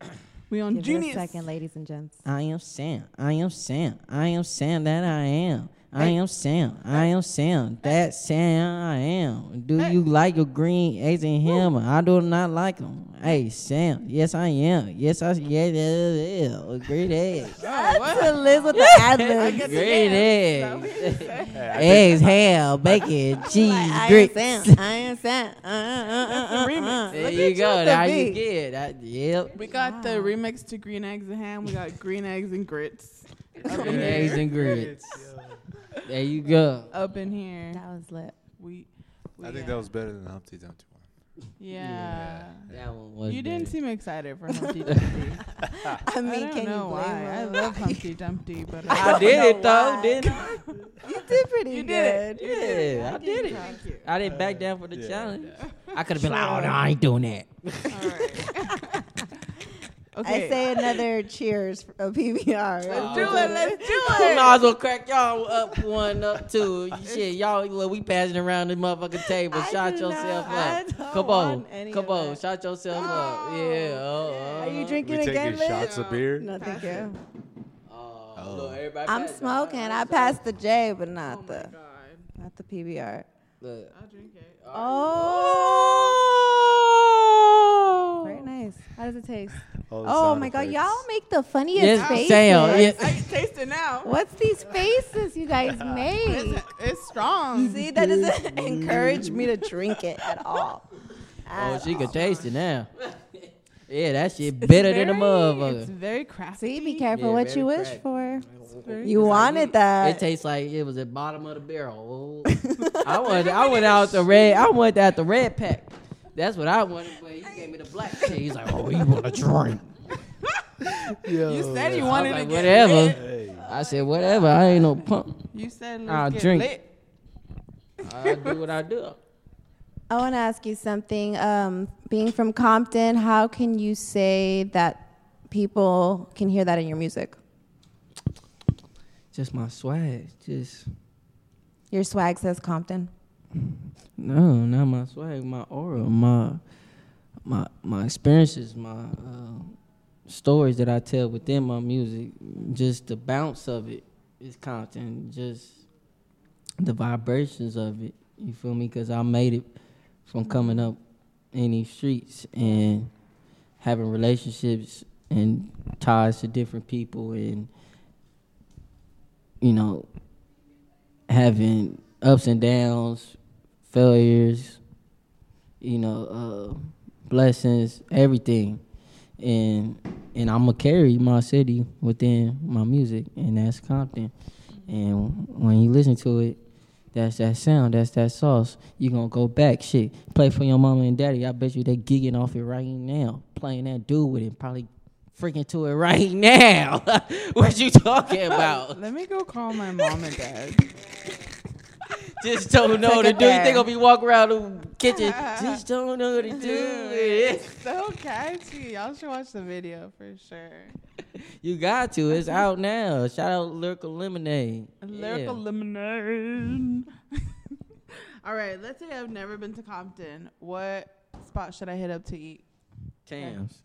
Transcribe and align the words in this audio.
We 0.50 0.62
on 0.62 0.76
Give 0.76 0.78
it 0.78 0.80
a 0.80 0.92
Genius. 1.02 1.14
second, 1.14 1.44
ladies 1.44 1.76
and 1.76 1.86
gents. 1.86 2.16
I 2.24 2.40
am 2.40 2.58
Sam. 2.58 3.04
I 3.18 3.32
am 3.34 3.50
Sam. 3.50 3.98
I 4.08 4.28
am 4.28 4.42
Sam 4.44 4.84
that 4.84 5.04
I 5.04 5.24
am. 5.24 5.68
I 5.90 6.04
am 6.08 6.26
Sam. 6.26 6.78
I 6.84 7.06
am 7.06 7.22
Sam. 7.22 7.78
That 7.82 8.12
Sam 8.12 8.82
I 8.82 8.96
am. 8.98 9.62
Do 9.64 9.82
you 9.88 10.02
like 10.04 10.36
your 10.36 10.44
green 10.44 11.02
eggs 11.02 11.24
and 11.24 11.42
ham? 11.42 11.76
I 11.78 12.02
do 12.02 12.20
not 12.20 12.50
like 12.50 12.76
them. 12.76 13.06
Hey 13.22 13.48
Sam. 13.48 14.04
Yes 14.06 14.34
I 14.34 14.48
am. 14.48 14.90
Yes 14.90 15.22
I 15.22 15.32
yeah 15.32 15.64
yeah 15.66 16.10
yeah. 16.12 16.78
Great 16.86 17.10
eggs. 17.12 17.64
Oh, 17.66 17.98
what? 17.98 18.20
To 18.22 18.32
Liz 18.32 18.62
with 18.62 18.76
the 18.76 18.88
ad 19.00 19.20
I 19.22 19.28
libs. 19.28 19.56
guess 19.56 19.68
Great 19.70 20.06
it 20.06 20.12
is. 20.12 20.58
Is 20.58 20.60
that 20.60 20.78
what 20.78 20.84
you 20.84 21.06
eggs. 21.06 21.18
said? 21.18 21.48
Yeah, 21.58 21.72
I 21.74 21.82
Eggs, 21.82 22.20
ham, 22.20 22.80
bacon, 22.82 23.42
cheese, 23.48 23.72
I 23.74 24.08
grits. 24.08 24.36
am 24.36 24.64
Sam. 24.64 24.74
I 24.78 24.92
am 24.92 25.16
Sam. 25.16 25.54
Uh, 25.64 25.68
uh, 25.68 25.70
uh, 25.70 26.28
That's 26.28 26.50
the 26.50 26.56
uh, 26.58 26.66
remix. 26.68 27.08
uh. 27.08 27.12
There 27.12 27.30
you 27.30 27.54
go. 27.56 27.76
with 27.76 27.84
the 27.86 27.96
Now 27.96 28.02
you 28.04 28.24
beat. 28.26 28.34
get 28.34 28.70
that. 28.72 29.02
Yep. 29.02 29.56
We 29.56 29.66
got 29.66 30.02
the 30.02 30.10
remix 30.10 30.64
to 30.66 30.76
green 30.78 31.04
eggs 31.04 31.28
and 31.30 31.42
ham. 31.42 31.64
We 31.64 31.72
got 31.72 31.98
green 31.98 32.26
eggs 32.26 32.52
and 32.52 32.66
grits. 32.66 33.24
Green 33.64 33.98
eggs 34.00 34.32
and 34.34 34.50
grits. 34.52 35.06
There 36.08 36.22
you 36.22 36.42
go. 36.42 36.84
Up 36.92 37.16
in 37.16 37.32
here. 37.32 37.72
That 37.74 37.86
was 37.88 38.10
lit. 38.10 38.34
We. 38.58 38.86
I 39.42 39.46
we, 39.48 39.52
think 39.52 39.64
uh, 39.64 39.68
that 39.72 39.76
was 39.76 39.88
better 39.88 40.12
than 40.12 40.24
the 40.24 40.30
Humpty 40.30 40.56
Dumpty 40.56 40.84
one. 40.90 41.02
Yeah. 41.60 42.42
That 42.72 42.88
one 42.92 43.14
was. 43.14 43.32
You 43.32 43.42
didn't 43.42 43.60
better. 43.60 43.70
seem 43.70 43.84
excited 43.86 44.38
for 44.38 44.46
Humpty 44.52 44.82
Dumpty. 44.84 45.32
I 45.84 45.98
I 46.06 46.20
mean, 46.20 46.40
don't 46.40 46.52
can 46.52 46.62
you 46.64 46.68
know 46.68 46.88
blame 46.88 47.02
why. 47.04 47.32
I 47.32 47.44
love 47.44 47.76
Humpty 47.84 48.14
Dumpty, 48.14 48.64
but 48.64 48.84
uh, 48.88 48.92
I 48.94 49.18
did 49.18 49.44
it 49.44 49.62
though, 49.62 49.94
why. 49.94 50.02
didn't 50.02 50.32
I? 50.32 50.48
You 51.08 51.22
did 51.28 51.50
pretty 51.50 51.70
You 51.70 51.82
good. 51.84 52.38
did 52.38 52.40
it. 52.40 52.42
You 52.42 52.48
did 52.56 52.98
Yeah, 52.98 53.14
I 53.14 53.18
did 53.18 53.46
it. 53.46 53.54
Thank 53.54 53.84
you. 53.84 53.96
I 54.06 54.18
didn't 54.18 54.38
back 54.38 54.58
down 54.58 54.78
for 54.80 54.88
the 54.88 54.96
Yeah. 54.96 55.08
challenge. 55.08 55.48
I 55.94 56.02
could 56.04 56.16
have 56.16 56.22
been 56.22 56.32
like, 56.32 56.50
oh 56.50 56.60
no, 56.60 56.72
I 56.72 56.88
ain't 56.90 57.00
doing 57.00 57.22
that. 57.22 57.46
All 57.84 58.08
right. 58.10 59.12
Okay. 60.18 60.46
I 60.46 60.48
say 60.48 60.72
another 60.72 61.22
cheers 61.22 61.82
for 61.82 61.92
a 61.98 62.10
PBR. 62.10 62.86
Let's 62.88 63.14
do 63.14 63.20
it. 63.22 63.50
Let's 63.50 63.76
do 63.86 63.92
I 64.08 64.28
it. 64.32 64.36
might 64.36 64.54
as 64.56 64.62
well 64.62 64.74
crack 64.74 65.08
y'all 65.08 65.46
up 65.50 65.78
one 65.78 66.22
up 66.24 66.50
two. 66.50 66.90
Shit, 67.04 67.34
y'all 67.34 67.66
look, 67.66 67.90
we 67.90 68.00
passing 68.02 68.36
around 68.36 68.68
the 68.68 68.76
motherfucking 68.76 69.26
table. 69.26 69.58
I 69.58 69.66
Shot 69.70 69.92
yourself 69.98 70.48
not- 70.48 70.54
I 70.56 70.80
up. 70.80 70.86
don't 70.96 71.12
Come 71.12 71.30
on, 71.30 71.48
want 71.48 71.66
any 71.70 71.92
come 71.92 72.04
of 72.06 72.10
on, 72.10 72.28
that. 72.30 72.38
shot 72.40 72.62
yourself 72.64 73.04
up. 73.04 73.10
Oh, 73.10 73.56
yeah. 73.56 73.88
Oh, 74.00 74.34
oh, 74.34 74.60
Are 74.62 74.68
you 74.72 74.82
oh. 74.84 74.88
drinking 74.88 75.16
we 75.16 75.22
again, 75.22 75.34
taking 75.52 75.58
Liz? 75.58 75.68
shots 75.68 75.98
of 75.98 76.10
beer. 76.10 76.38
No, 76.40 76.58
thank 76.58 76.82
you. 76.82 77.12
Oh, 77.90 78.34
Oh. 78.36 78.54
look, 78.56 78.72
everybody 78.76 79.08
I'm 79.08 79.26
smoking. 79.28 79.80
I'm 79.80 79.90
I 79.92 79.94
oh, 80.02 80.04
sorry. 80.04 80.08
passed 80.10 80.44
the 80.44 80.52
J, 80.52 80.94
but 80.98 81.08
Oh 81.08 81.12
not 81.12 81.40
my 81.40 81.46
the 81.46 81.68
god. 81.72 81.76
not 82.38 82.56
the 82.56 82.62
PBR. 82.62 83.24
Look. 83.60 83.92
I'll 84.00 84.06
drink 84.06 84.32
it. 84.36 84.44
Oh, 84.70 84.74
very 88.70 88.84
nice. 88.86 88.96
How 88.96 89.04
does 89.04 89.16
it 89.16 89.26
taste? 89.26 89.54
All 89.90 90.04
Oh 90.06 90.22
sound 90.30 90.40
my 90.40 90.48
god, 90.48 90.68
y'all 90.68 90.92
make 91.08 91.28
the 91.30 91.42
funniest 91.42 91.84
Yes, 91.84 92.08
faces. 92.08 92.28
Sam, 92.28 92.80
yeah. 92.80 92.92
I 93.00 93.10
can 93.12 93.24
taste 93.24 93.58
it 93.58 93.68
now. 93.68 94.00
What's 94.04 94.34
these 94.34 94.62
faces 94.64 95.36
you 95.36 95.46
guys 95.46 95.78
make? 95.94 96.28
It's, 96.28 96.62
it's 96.80 97.06
strong. 97.06 97.72
See, 97.72 97.90
that 97.90 98.06
doesn't 98.06 98.58
encourage 98.66 99.30
me 99.30 99.46
to 99.46 99.56
drink 99.56 100.04
it 100.04 100.18
at 100.20 100.44
all. 100.44 100.88
Oh, 101.50 101.80
she 101.84 101.94
all. 101.94 102.00
can 102.00 102.08
taste 102.10 102.44
it 102.44 102.52
now. 102.52 102.86
yeah, 103.88 104.12
that 104.12 104.32
shit 104.32 104.54
It's 104.54 104.66
better 104.66 104.92
than 104.92 105.08
a 105.08 105.14
motherfucker. 105.14 105.80
It's 105.80 105.88
very 105.90 106.24
crafty. 106.26 106.66
See, 106.78 106.80
be 106.80 106.94
careful 106.94 107.28
Yeah, 107.28 107.32
what 107.32 107.56
you 107.56 107.66
wish 107.66 107.88
crack. 107.88 108.02
for. 108.02 108.40
You 109.04 109.22
wanted 109.22 109.72
that. 109.72 110.08
It 110.10 110.18
tastes 110.18 110.44
like 110.44 110.70
it 110.70 110.82
was 110.84 110.98
at 110.98 111.12
bottom 111.12 111.46
of 111.46 111.54
the 111.54 111.60
barrel. 111.60 112.42
Oh. 112.46 113.02
I 113.06 113.18
wanted, 113.18 113.48
I 113.48 113.66
went 113.68 113.84
out 113.86 114.10
the 114.12 114.22
red. 114.22 114.56
I 114.56 114.68
went 114.68 114.96
out 114.98 115.16
the 115.16 115.24
red 115.24 115.56
pack. 115.56 115.84
That's 116.38 116.56
what 116.56 116.68
I 116.68 116.84
wanted, 116.84 117.10
but 117.20 117.32
he 117.32 117.40
gave 117.56 117.70
me 117.70 117.78
the 117.78 117.84
black 117.84 118.12
pack. 118.12 118.30
He's 118.30 118.54
like, 118.54 118.72
"Oh, 118.72 118.88
you 118.88 119.04
want 119.04 119.26
a 119.26 119.30
drink?" 119.30 119.80
You 121.26 121.74
said 121.74 121.96
you 121.96 122.04
wanted 122.04 122.30
like, 122.30 122.42
to 122.42 122.46
get 122.46 122.54
whatever. 122.54 122.92
lit. 122.94 123.16
Hey, 123.16 123.56
I 123.68 123.82
said, 123.82 124.02
"Whatever. 124.02 124.46
I 124.46 124.64
ain't 124.66 124.82
no 124.82 124.94
punk. 124.94 125.36
You 125.52 125.68
said 125.68 126.02
let's 126.02 126.12
I'll 126.12 126.30
get 126.30 126.40
drink. 126.40 126.62
lit. 126.62 128.14
I 128.14 128.34
do 128.36 128.60
what 128.60 128.70
I 128.70 128.82
do." 128.82 129.14
I 130.08 130.16
want 130.16 130.34
to 130.34 130.38
ask 130.38 130.64
you 130.64 130.76
something. 130.76 131.36
Um, 131.36 131.88
being 132.08 132.30
from 132.30 132.52
Compton, 132.52 133.16
how 133.16 133.48
can 133.48 133.80
you 133.80 133.96
say 133.96 134.70
that 134.72 135.08
people 135.50 136.30
can 136.36 136.48
hear 136.48 136.64
that 136.64 136.78
in 136.78 136.86
your 136.86 136.96
music? 136.96 137.36
Just 139.32 139.52
my 139.52 139.66
swag. 139.66 140.28
Just 140.46 140.86
Your 141.90 142.04
swag 142.04 142.38
says 142.38 142.60
Compton. 142.60 143.08
No, 144.16 144.66
not 144.66 144.84
my 144.84 145.04
swag. 145.04 145.44
My 145.44 145.62
aura. 145.62 146.00
My 146.00 146.52
my 147.44 147.66
my 147.82 148.04
experiences. 148.04 148.74
My 148.74 148.90
uh, 148.90 149.62
stories 150.26 150.76
that 150.78 150.88
I 150.88 151.00
tell 151.00 151.28
within 151.28 151.64
my 151.64 151.80
music. 151.80 152.30
Just 152.72 153.06
the 153.06 153.16
bounce 153.16 153.68
of 153.68 153.88
it 153.90 154.04
is 154.40 154.56
Compton. 154.56 155.30
Just 155.30 155.66
the 156.78 156.92
vibrations 156.92 157.76
of 157.76 158.02
it. 158.02 158.14
You 158.36 158.52
feel 158.52 158.74
me? 158.74 158.88
Because 158.88 159.10
I 159.10 159.22
made 159.22 159.54
it 159.54 159.64
from 160.26 160.44
coming 160.44 160.78
up 160.78 160.96
in 161.52 161.70
these 161.70 161.90
streets 161.90 162.46
and 162.52 163.10
having 163.78 164.08
relationships 164.10 165.04
and 165.30 165.70
ties 166.00 166.40
to 166.40 166.48
different 166.48 166.86
people 166.86 167.32
and 167.32 167.68
you 169.60 169.72
know 169.72 170.06
having 171.28 172.00
ups 172.22 172.46
and 172.46 172.60
downs, 172.60 173.36
failures, 173.90 174.78
you 175.80 175.98
know, 175.98 176.26
uh, 176.26 176.78
blessings, 177.28 178.02
everything, 178.10 178.80
and 179.42 179.98
and 180.34 180.50
I'm 180.50 180.66
gonna 180.66 180.74
carry 180.74 181.18
my 181.18 181.40
city 181.40 181.84
within 182.00 182.58
my 182.62 182.84
music, 182.84 183.26
and 183.36 183.58
that's 183.58 183.80
Compton. 183.80 184.32
And 184.86 185.46
when 185.48 185.82
you 185.82 185.90
listen 185.90 186.16
to 186.16 186.38
it, 186.40 186.58
that's 187.12 187.38
that 187.38 187.56
sound, 187.56 187.94
that's 187.94 188.10
that 188.10 188.32
sauce. 188.32 188.76
You 188.98 189.10
gonna 189.10 189.28
go 189.28 189.48
back, 189.48 189.82
shit. 189.82 190.12
Play 190.34 190.50
for 190.50 190.64
your 190.64 190.78
mama 190.78 191.02
and 191.02 191.18
daddy. 191.18 191.44
I 191.46 191.52
bet 191.52 191.74
you 191.74 191.84
they 191.84 191.96
gigging 191.96 192.40
off 192.40 192.54
it 192.56 192.64
right 192.64 192.86
now, 192.86 193.42
playing 193.54 193.84
that 193.84 194.06
dude 194.06 194.30
with 194.30 194.42
it, 194.42 194.58
probably 194.58 194.86
freaking 195.40 195.66
to 195.68 195.86
it 195.86 195.94
right 195.94 196.30
now. 196.32 197.00
what 197.52 197.78
you 197.78 197.90
talking 197.90 198.42
about? 198.46 199.00
Let 199.00 199.12
me 199.12 199.26
go 199.26 199.40
call 199.44 199.72
my 199.74 199.90
mom 199.92 200.24
and 200.24 200.36
dad. 200.36 200.74
Just 202.44 202.70
don't 202.70 203.00
know 203.00 203.22
Take 203.22 203.22
the 203.22 203.28
it 203.30 203.38
dude. 203.38 203.40
They 203.40 203.56
there. 203.64 203.74
gonna 203.74 203.84
be 203.86 203.96
walking 203.96 204.28
around 204.28 204.48
the 204.50 204.86
kitchen. 204.98 205.32
Just 205.60 205.86
don't 205.88 206.18
know 206.18 206.36
what 206.36 206.42
to 206.42 206.58
do. 206.58 207.08
It's 207.10 207.82
so 207.82 208.10
catchy. 208.16 208.92
Y'all 208.92 209.14
should 209.14 209.28
watch 209.28 209.52
the 209.52 209.62
video 209.62 210.12
for 210.16 210.34
sure. 210.48 210.70
You 211.62 211.76
got 211.76 212.12
to. 212.12 212.30
It's 212.30 212.48
out 212.48 212.78
now. 212.78 213.26
Shout 213.28 213.50
out 213.50 213.74
Lyrical 213.74 214.14
Lemonade. 214.14 214.86
Lyrical 215.02 215.56
Yeah. 215.56 215.62
lemonade. 215.62 217.04
All 218.44 218.54
right, 218.54 218.80
let's 218.80 218.98
say 219.00 219.10
I've 219.10 219.30
never 219.30 219.56
been 219.56 219.74
to 219.74 219.82
Compton. 219.82 220.50
What 220.60 221.08
spot 221.46 221.74
should 221.74 221.88
I 221.88 221.96
hit 221.96 222.10
up 222.10 222.24
to 222.26 222.38
eat? 222.38 222.64
Tams. 223.26 223.78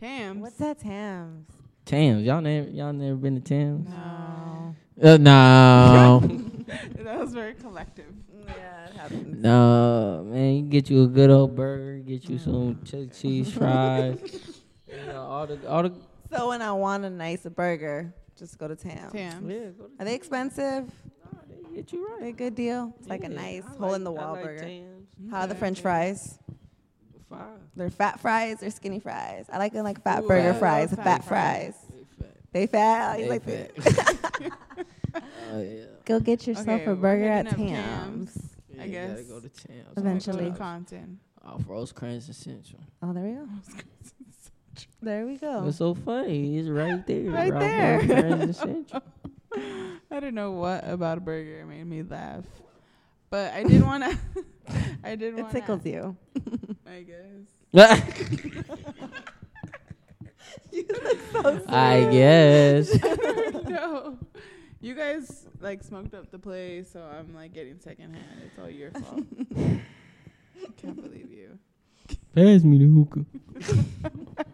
Tams. 0.00 0.40
What's 0.40 0.56
that, 0.56 0.78
Tams? 0.78 1.46
Tams. 1.84 2.24
Y'all 2.24 2.40
never 2.40 2.68
y'all 2.70 2.92
never 2.92 3.16
been 3.16 3.34
to 3.34 3.40
Tams? 3.40 3.88
No. 3.88 4.74
Uh, 5.02 5.16
no. 5.18 6.22
that 7.04 7.18
was 7.18 7.32
very 7.32 7.54
collective. 7.54 8.12
Yeah, 8.46 8.86
it 8.86 8.96
happens. 8.96 9.42
no, 9.42 10.24
man. 10.28 10.54
You 10.56 10.62
get 10.62 10.90
you 10.90 11.04
a 11.04 11.06
good 11.06 11.30
old 11.30 11.54
burger, 11.54 11.98
get 11.98 12.28
you 12.28 12.38
some 12.38 12.74
mm. 12.74 12.84
chili 12.90 13.08
cheese 13.08 13.52
fries. 13.52 14.18
you 14.88 15.06
know, 15.06 15.22
all 15.22 15.46
the 15.46 15.68
all 15.68 15.82
the 15.84 15.92
So 16.30 16.48
when 16.48 16.62
I 16.62 16.72
want 16.72 17.04
a 17.04 17.10
nice 17.10 17.42
burger, 17.42 18.12
just 18.38 18.58
go 18.58 18.68
to 18.68 18.76
Tams. 18.76 19.12
Tams. 19.12 19.50
yeah, 19.50 19.58
go 19.78 19.84
to 19.86 19.90
Are 20.00 20.04
they 20.04 20.14
expensive? 20.14 20.84
Nah, 21.24 21.40
they 21.48 21.76
get 21.76 21.92
you 21.92 22.06
right. 22.06 22.20
they 22.20 22.28
a 22.30 22.32
good 22.32 22.54
deal? 22.54 22.94
It's 22.98 23.08
like 23.08 23.24
a 23.24 23.28
nice 23.28 23.64
I 23.64 23.76
hole 23.78 23.94
in 23.94 24.04
the 24.04 24.10
like- 24.10 24.20
I 24.20 24.26
wall 24.26 24.34
like 24.34 24.44
burger. 24.44 24.64
Tams. 24.64 25.06
How 25.30 25.40
are 25.40 25.46
the 25.46 25.54
French 25.54 25.80
fries? 25.80 26.38
Five. 27.28 27.58
They're 27.74 27.90
fat 27.90 28.20
fries 28.20 28.62
or 28.62 28.70
skinny 28.70 29.00
fries? 29.00 29.46
I 29.52 29.58
like 29.58 29.72
them 29.72 29.84
like 29.84 30.02
fat 30.02 30.22
Ooh, 30.22 30.28
burger 30.28 30.54
fries, 30.54 30.90
fat 30.90 31.04
fat, 31.04 31.24
fries. 31.24 31.74
fries. 31.74 32.32
They 32.52 32.66
fat. 32.66 33.14
Oh, 33.14 33.18
you 33.18 33.24
They 33.24 33.30
like 33.30 33.44
fat. 33.44 34.22
that? 35.46 35.54
Oh 35.54 35.62
yeah. 35.62 35.84
Go 36.04 36.20
get 36.20 36.46
yourself 36.46 36.68
Okay, 36.68 36.84
a 36.84 36.94
burger 36.94 37.28
at 37.28 37.48
hitting 37.48 37.68
Tam's. 37.68 38.38
Yeah, 38.68 38.82
I 38.82 38.84
you 38.84 38.92
gotta 38.92 39.06
guess. 39.14 39.22
go 39.26 39.40
to 39.40 39.48
Tam's. 39.48 39.96
Eventually. 39.96 40.44
Go 40.44 40.50
to 40.52 40.58
Compton. 40.58 41.20
Off 41.44 41.62
oh, 41.68 41.72
Rosecrans 41.72 42.26
and 42.26 42.36
Central. 42.36 42.82
Oh, 43.02 43.12
there 43.12 43.22
we 43.24 43.32
go. 43.32 43.48
There 45.00 45.26
we 45.26 45.36
go. 45.36 45.60
What's 45.62 45.78
so 45.78 45.94
funny? 45.94 46.58
It's 46.58 46.68
right 46.68 47.06
there. 47.06 47.22
Right 47.30 47.52
there. 47.58 47.98
Rosecrans 48.00 48.42
and 48.42 48.56
Central. 48.56 49.02
I 50.10 50.20
don't 50.20 50.34
know 50.34 50.52
what 50.52 50.86
about 50.88 51.18
a 51.18 51.20
burger 51.20 51.64
made 51.66 51.86
me 51.86 52.02
laugh, 52.02 52.44
but 53.30 53.52
I 53.54 53.62
did 53.62 53.82
want 53.82 54.04
to. 54.04 54.18
I 55.04 55.14
did 55.14 55.38
It 55.38 55.42
want. 55.42 55.52
tickles 55.52 55.86
you. 55.86 56.16
I 56.86 57.02
guess. 57.02 57.46
You 60.72 60.84
look 60.92 61.18
so. 61.32 61.64
I 61.68 62.08
guess. 62.10 63.02
no, 63.68 64.18
you 64.86 64.94
guys 64.94 65.46
like 65.60 65.82
smoked 65.82 66.14
up 66.14 66.30
the 66.30 66.38
place, 66.38 66.90
so 66.92 67.00
I'm 67.00 67.34
like 67.34 67.52
getting 67.52 67.78
secondhand. 67.80 68.24
It's 68.44 68.58
all 68.58 68.70
your 68.70 68.90
fault. 68.92 69.24
Can't 70.76 71.02
believe 71.02 71.30
you. 71.32 71.58
Pass 72.34 72.62
me 72.62 72.78
the 72.78 72.86
hookah. 72.86 73.24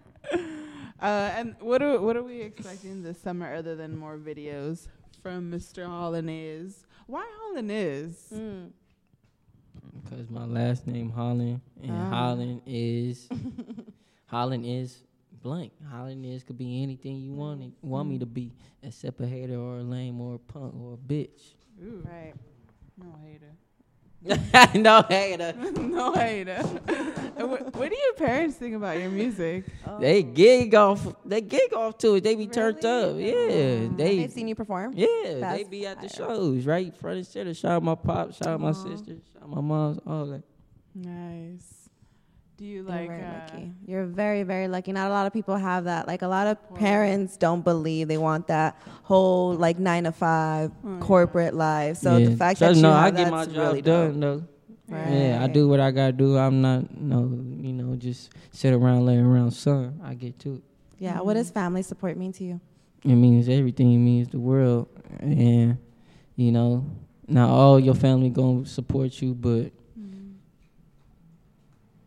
Uh, 1.03 1.33
and 1.37 1.57
what 1.59 1.83
are 1.83 2.01
what 2.01 2.17
are 2.17 2.23
we 2.23 2.41
expecting 2.43 3.03
this 3.03 3.21
summer 3.21 3.53
other 3.57 3.75
than 3.75 3.97
more 3.99 4.17
videos 4.17 4.87
from 5.21 5.51
Mr. 5.51 5.85
Hollandaise? 5.85 6.87
Why 7.09 7.27
Hollandaise? 7.41 8.29
Mm. 8.33 8.71
Because 10.05 10.31
my 10.31 10.45
last 10.45 10.87
name 10.87 11.11
Holland, 11.11 11.61
and 11.83 11.91
Ah. 11.91 12.09
Holland 12.09 12.63
Izz 12.67 13.29
Holland 14.27 14.65
Izz 14.65 15.03
blank. 15.43 15.73
Holland 15.91 16.25
Izz 16.25 16.45
could 16.45 16.59
be 16.59 16.83
anything 16.83 17.17
you 17.17 17.33
want 17.33 17.63
it, 17.63 17.73
want 17.83 18.09
me 18.09 18.19
to 18.19 18.27
be, 18.27 18.53
except 18.83 19.21
a 19.21 19.27
hater 19.27 19.57
or 19.57 19.79
a 19.79 19.83
lame 19.83 20.21
or 20.21 20.37
a 20.37 20.39
punk 20.39 20.75
or 20.81 20.95
a 20.95 20.97
bitch. 20.97 21.55
Ooh, 21.83 22.03
Right. 22.05 22.35
no 22.97 23.19
hater. 23.25 23.53
no 24.79 25.03
hater. 25.03 25.53
no 25.81 26.13
hater. 26.13 26.63
What, 27.37 27.75
what 27.75 27.91
do 27.91 27.97
your 27.97 28.15
parents 28.15 28.55
think 28.57 28.77
about 28.77 28.99
your 29.01 29.11
music? 29.11 29.65
They 29.99 30.23
um, 30.23 30.33
gig 30.33 30.75
off. 30.77 31.07
They 31.25 31.41
gig 31.41 31.73
off 31.75 31.99
to 31.99 32.15
it. 32.15 32.23
They 32.23 32.37
be 32.37 32.47
turned 32.47 32.85
up. 32.85 33.17
Really? 33.17 33.25
Yeah, 33.25 33.89
oh. 33.91 33.95
they. 33.97 34.19
They've 34.19 34.31
seen 34.31 34.47
you 34.47 34.55
perform. 34.55 34.93
Yeah, 34.95 35.07
they 35.55 35.67
be 35.69 35.87
at 35.87 36.01
the 36.01 36.09
fire. 36.09 36.29
shows, 36.29 36.67
right? 36.67 36.97
Front 36.97 37.17
and 37.17 37.27
center. 37.27 37.55
Shout 37.55 37.73
out 37.73 37.83
my 37.83 37.97
pop, 37.97 38.33
shout 38.33 38.47
out 38.49 38.61
my 38.61 38.69
Aw. 38.69 38.73
sister, 38.73 39.17
shout 39.33 39.43
out 39.43 39.49
my 39.51 39.61
mom's, 39.61 39.99
all 40.07 40.27
that. 40.27 40.43
Nice. 40.95 41.82
Do 42.59 42.65
you 42.67 42.83
You're 42.83 42.85
like? 42.85 43.09
very 43.09 43.23
uh, 43.25 43.33
lucky. 43.33 43.73
You're 43.87 44.05
very, 44.05 44.43
very 44.45 44.69
lucky. 44.69 44.93
Not 44.93 45.09
a 45.09 45.11
lot 45.11 45.27
of 45.27 45.33
people 45.33 45.57
have 45.57 45.85
that. 45.85 46.07
Like 46.07 46.23
a 46.23 46.29
lot 46.29 46.47
of 46.47 46.59
Wow. 46.71 46.77
parents 46.77 47.37
don't 47.37 47.63
believe 47.65 48.09
they 48.09 48.19
want 48.19 48.47
that 48.49 48.81
whole 49.03 49.55
like 49.55 49.79
nine 49.79 50.05
to 50.05 50.13
five 50.13 50.71
Oh, 50.85 50.93
yeah. 50.95 51.01
corporate 51.01 51.55
life. 51.55 51.97
So 51.97 52.17
yeah. 52.19 52.29
the 52.29 52.37
fact 52.37 52.59
Trust 52.59 52.75
that 52.75 52.77
you 52.81 52.83
me, 52.87 52.89
have 52.95 53.05
I 53.05 53.11
get 53.11 53.17
that's 53.17 53.31
my 53.31 53.45
job 53.47 53.57
really 53.69 53.83
done 53.83 54.21
dope. 54.21 54.41
though. 54.89 54.95
Right. 54.95 55.11
Yeah, 55.13 55.43
I 55.43 55.47
do 55.47 55.69
what 55.69 55.81
I 55.81 55.91
gotta 55.91 56.13
do. 56.13 56.37
I'm 56.37 56.61
not 56.61 56.95
no, 57.01 57.21
you 57.61 57.73
know, 57.73 57.97
just 57.97 58.31
sit 58.51 58.75
around 58.75 59.07
laying 59.07 59.25
around 59.25 59.53
sun. 59.53 59.99
I 60.05 60.15
get 60.15 60.39
to 60.41 60.57
it. 60.57 60.63
Yeah. 60.99 61.21
What 61.21 61.35
does 61.35 61.51
family 61.51 61.83
support 61.83 62.17
mean 62.17 62.33
to 62.35 62.45
you? 62.45 62.61
It 63.03 63.15
means 63.17 63.49
everything. 63.49 63.93
It 63.95 63.99
means 63.99 64.29
the 64.29 64.39
world, 64.39 64.89
and 65.19 65.79
you 66.37 66.53
know, 66.53 66.85
not 67.27 67.49
all 67.49 67.81
your 67.81 67.95
family 67.95 68.29
gonna 68.31 68.67
support 68.67 69.21
you, 69.23 69.35
but. 69.35 69.73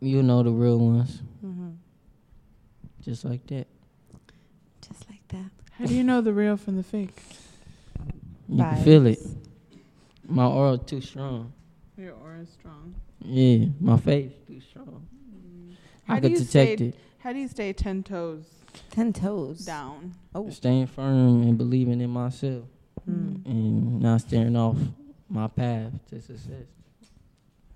You 0.06 0.22
know 0.24 0.44
the 0.44 0.52
real 0.52 0.78
ones, 0.80 1.22
Mm-hmm. 1.46 1.70
just 3.02 3.26
like 3.26 3.46
that. 3.48 3.68
Just 4.88 5.10
like 5.10 5.28
that. 5.30 5.50
How 5.78 5.86
do 5.86 5.94
you 5.94 6.04
know 6.04 6.22
the 6.22 6.34
real 6.34 6.58
from 6.58 6.78
the 6.78 6.84
fake? 6.84 7.16
You 8.48 8.58
can 8.64 8.84
feel 8.84 9.06
it. 9.08 9.20
My 10.28 10.46
aura 10.46 10.78
too 10.78 11.02
strong. 11.02 11.52
Your 11.98 12.14
aura 12.14 12.40
is 12.42 12.50
strong. 12.50 12.96
Yeah, 13.22 13.68
my 13.80 13.98
face 13.98 14.32
too 14.48 14.60
strong. 14.62 15.06
How 16.06 16.16
I 16.16 16.20
do 16.20 16.30
could 16.30 16.32
you 16.40 16.46
detect 16.46 16.78
stay- 16.80 16.86
it. 16.88 16.96
How 17.20 17.34
do 17.34 17.40
you 17.40 17.48
stay 17.48 17.74
ten 17.74 18.04
toes 18.04 18.46
Ten 18.92 19.12
toes. 19.14 19.60
down? 19.66 20.14
Oh. 20.36 20.50
Staying 20.50 20.88
firm 20.88 21.42
and 21.44 21.58
believing 21.58 22.02
in 22.02 22.10
myself, 22.12 22.66
Mm. 23.10 23.46
and 23.46 24.00
not 24.02 24.22
staring 24.22 24.56
off 24.56 24.78
my 25.30 25.48
path 25.48 25.92
to 26.10 26.22
success. 26.22 26.68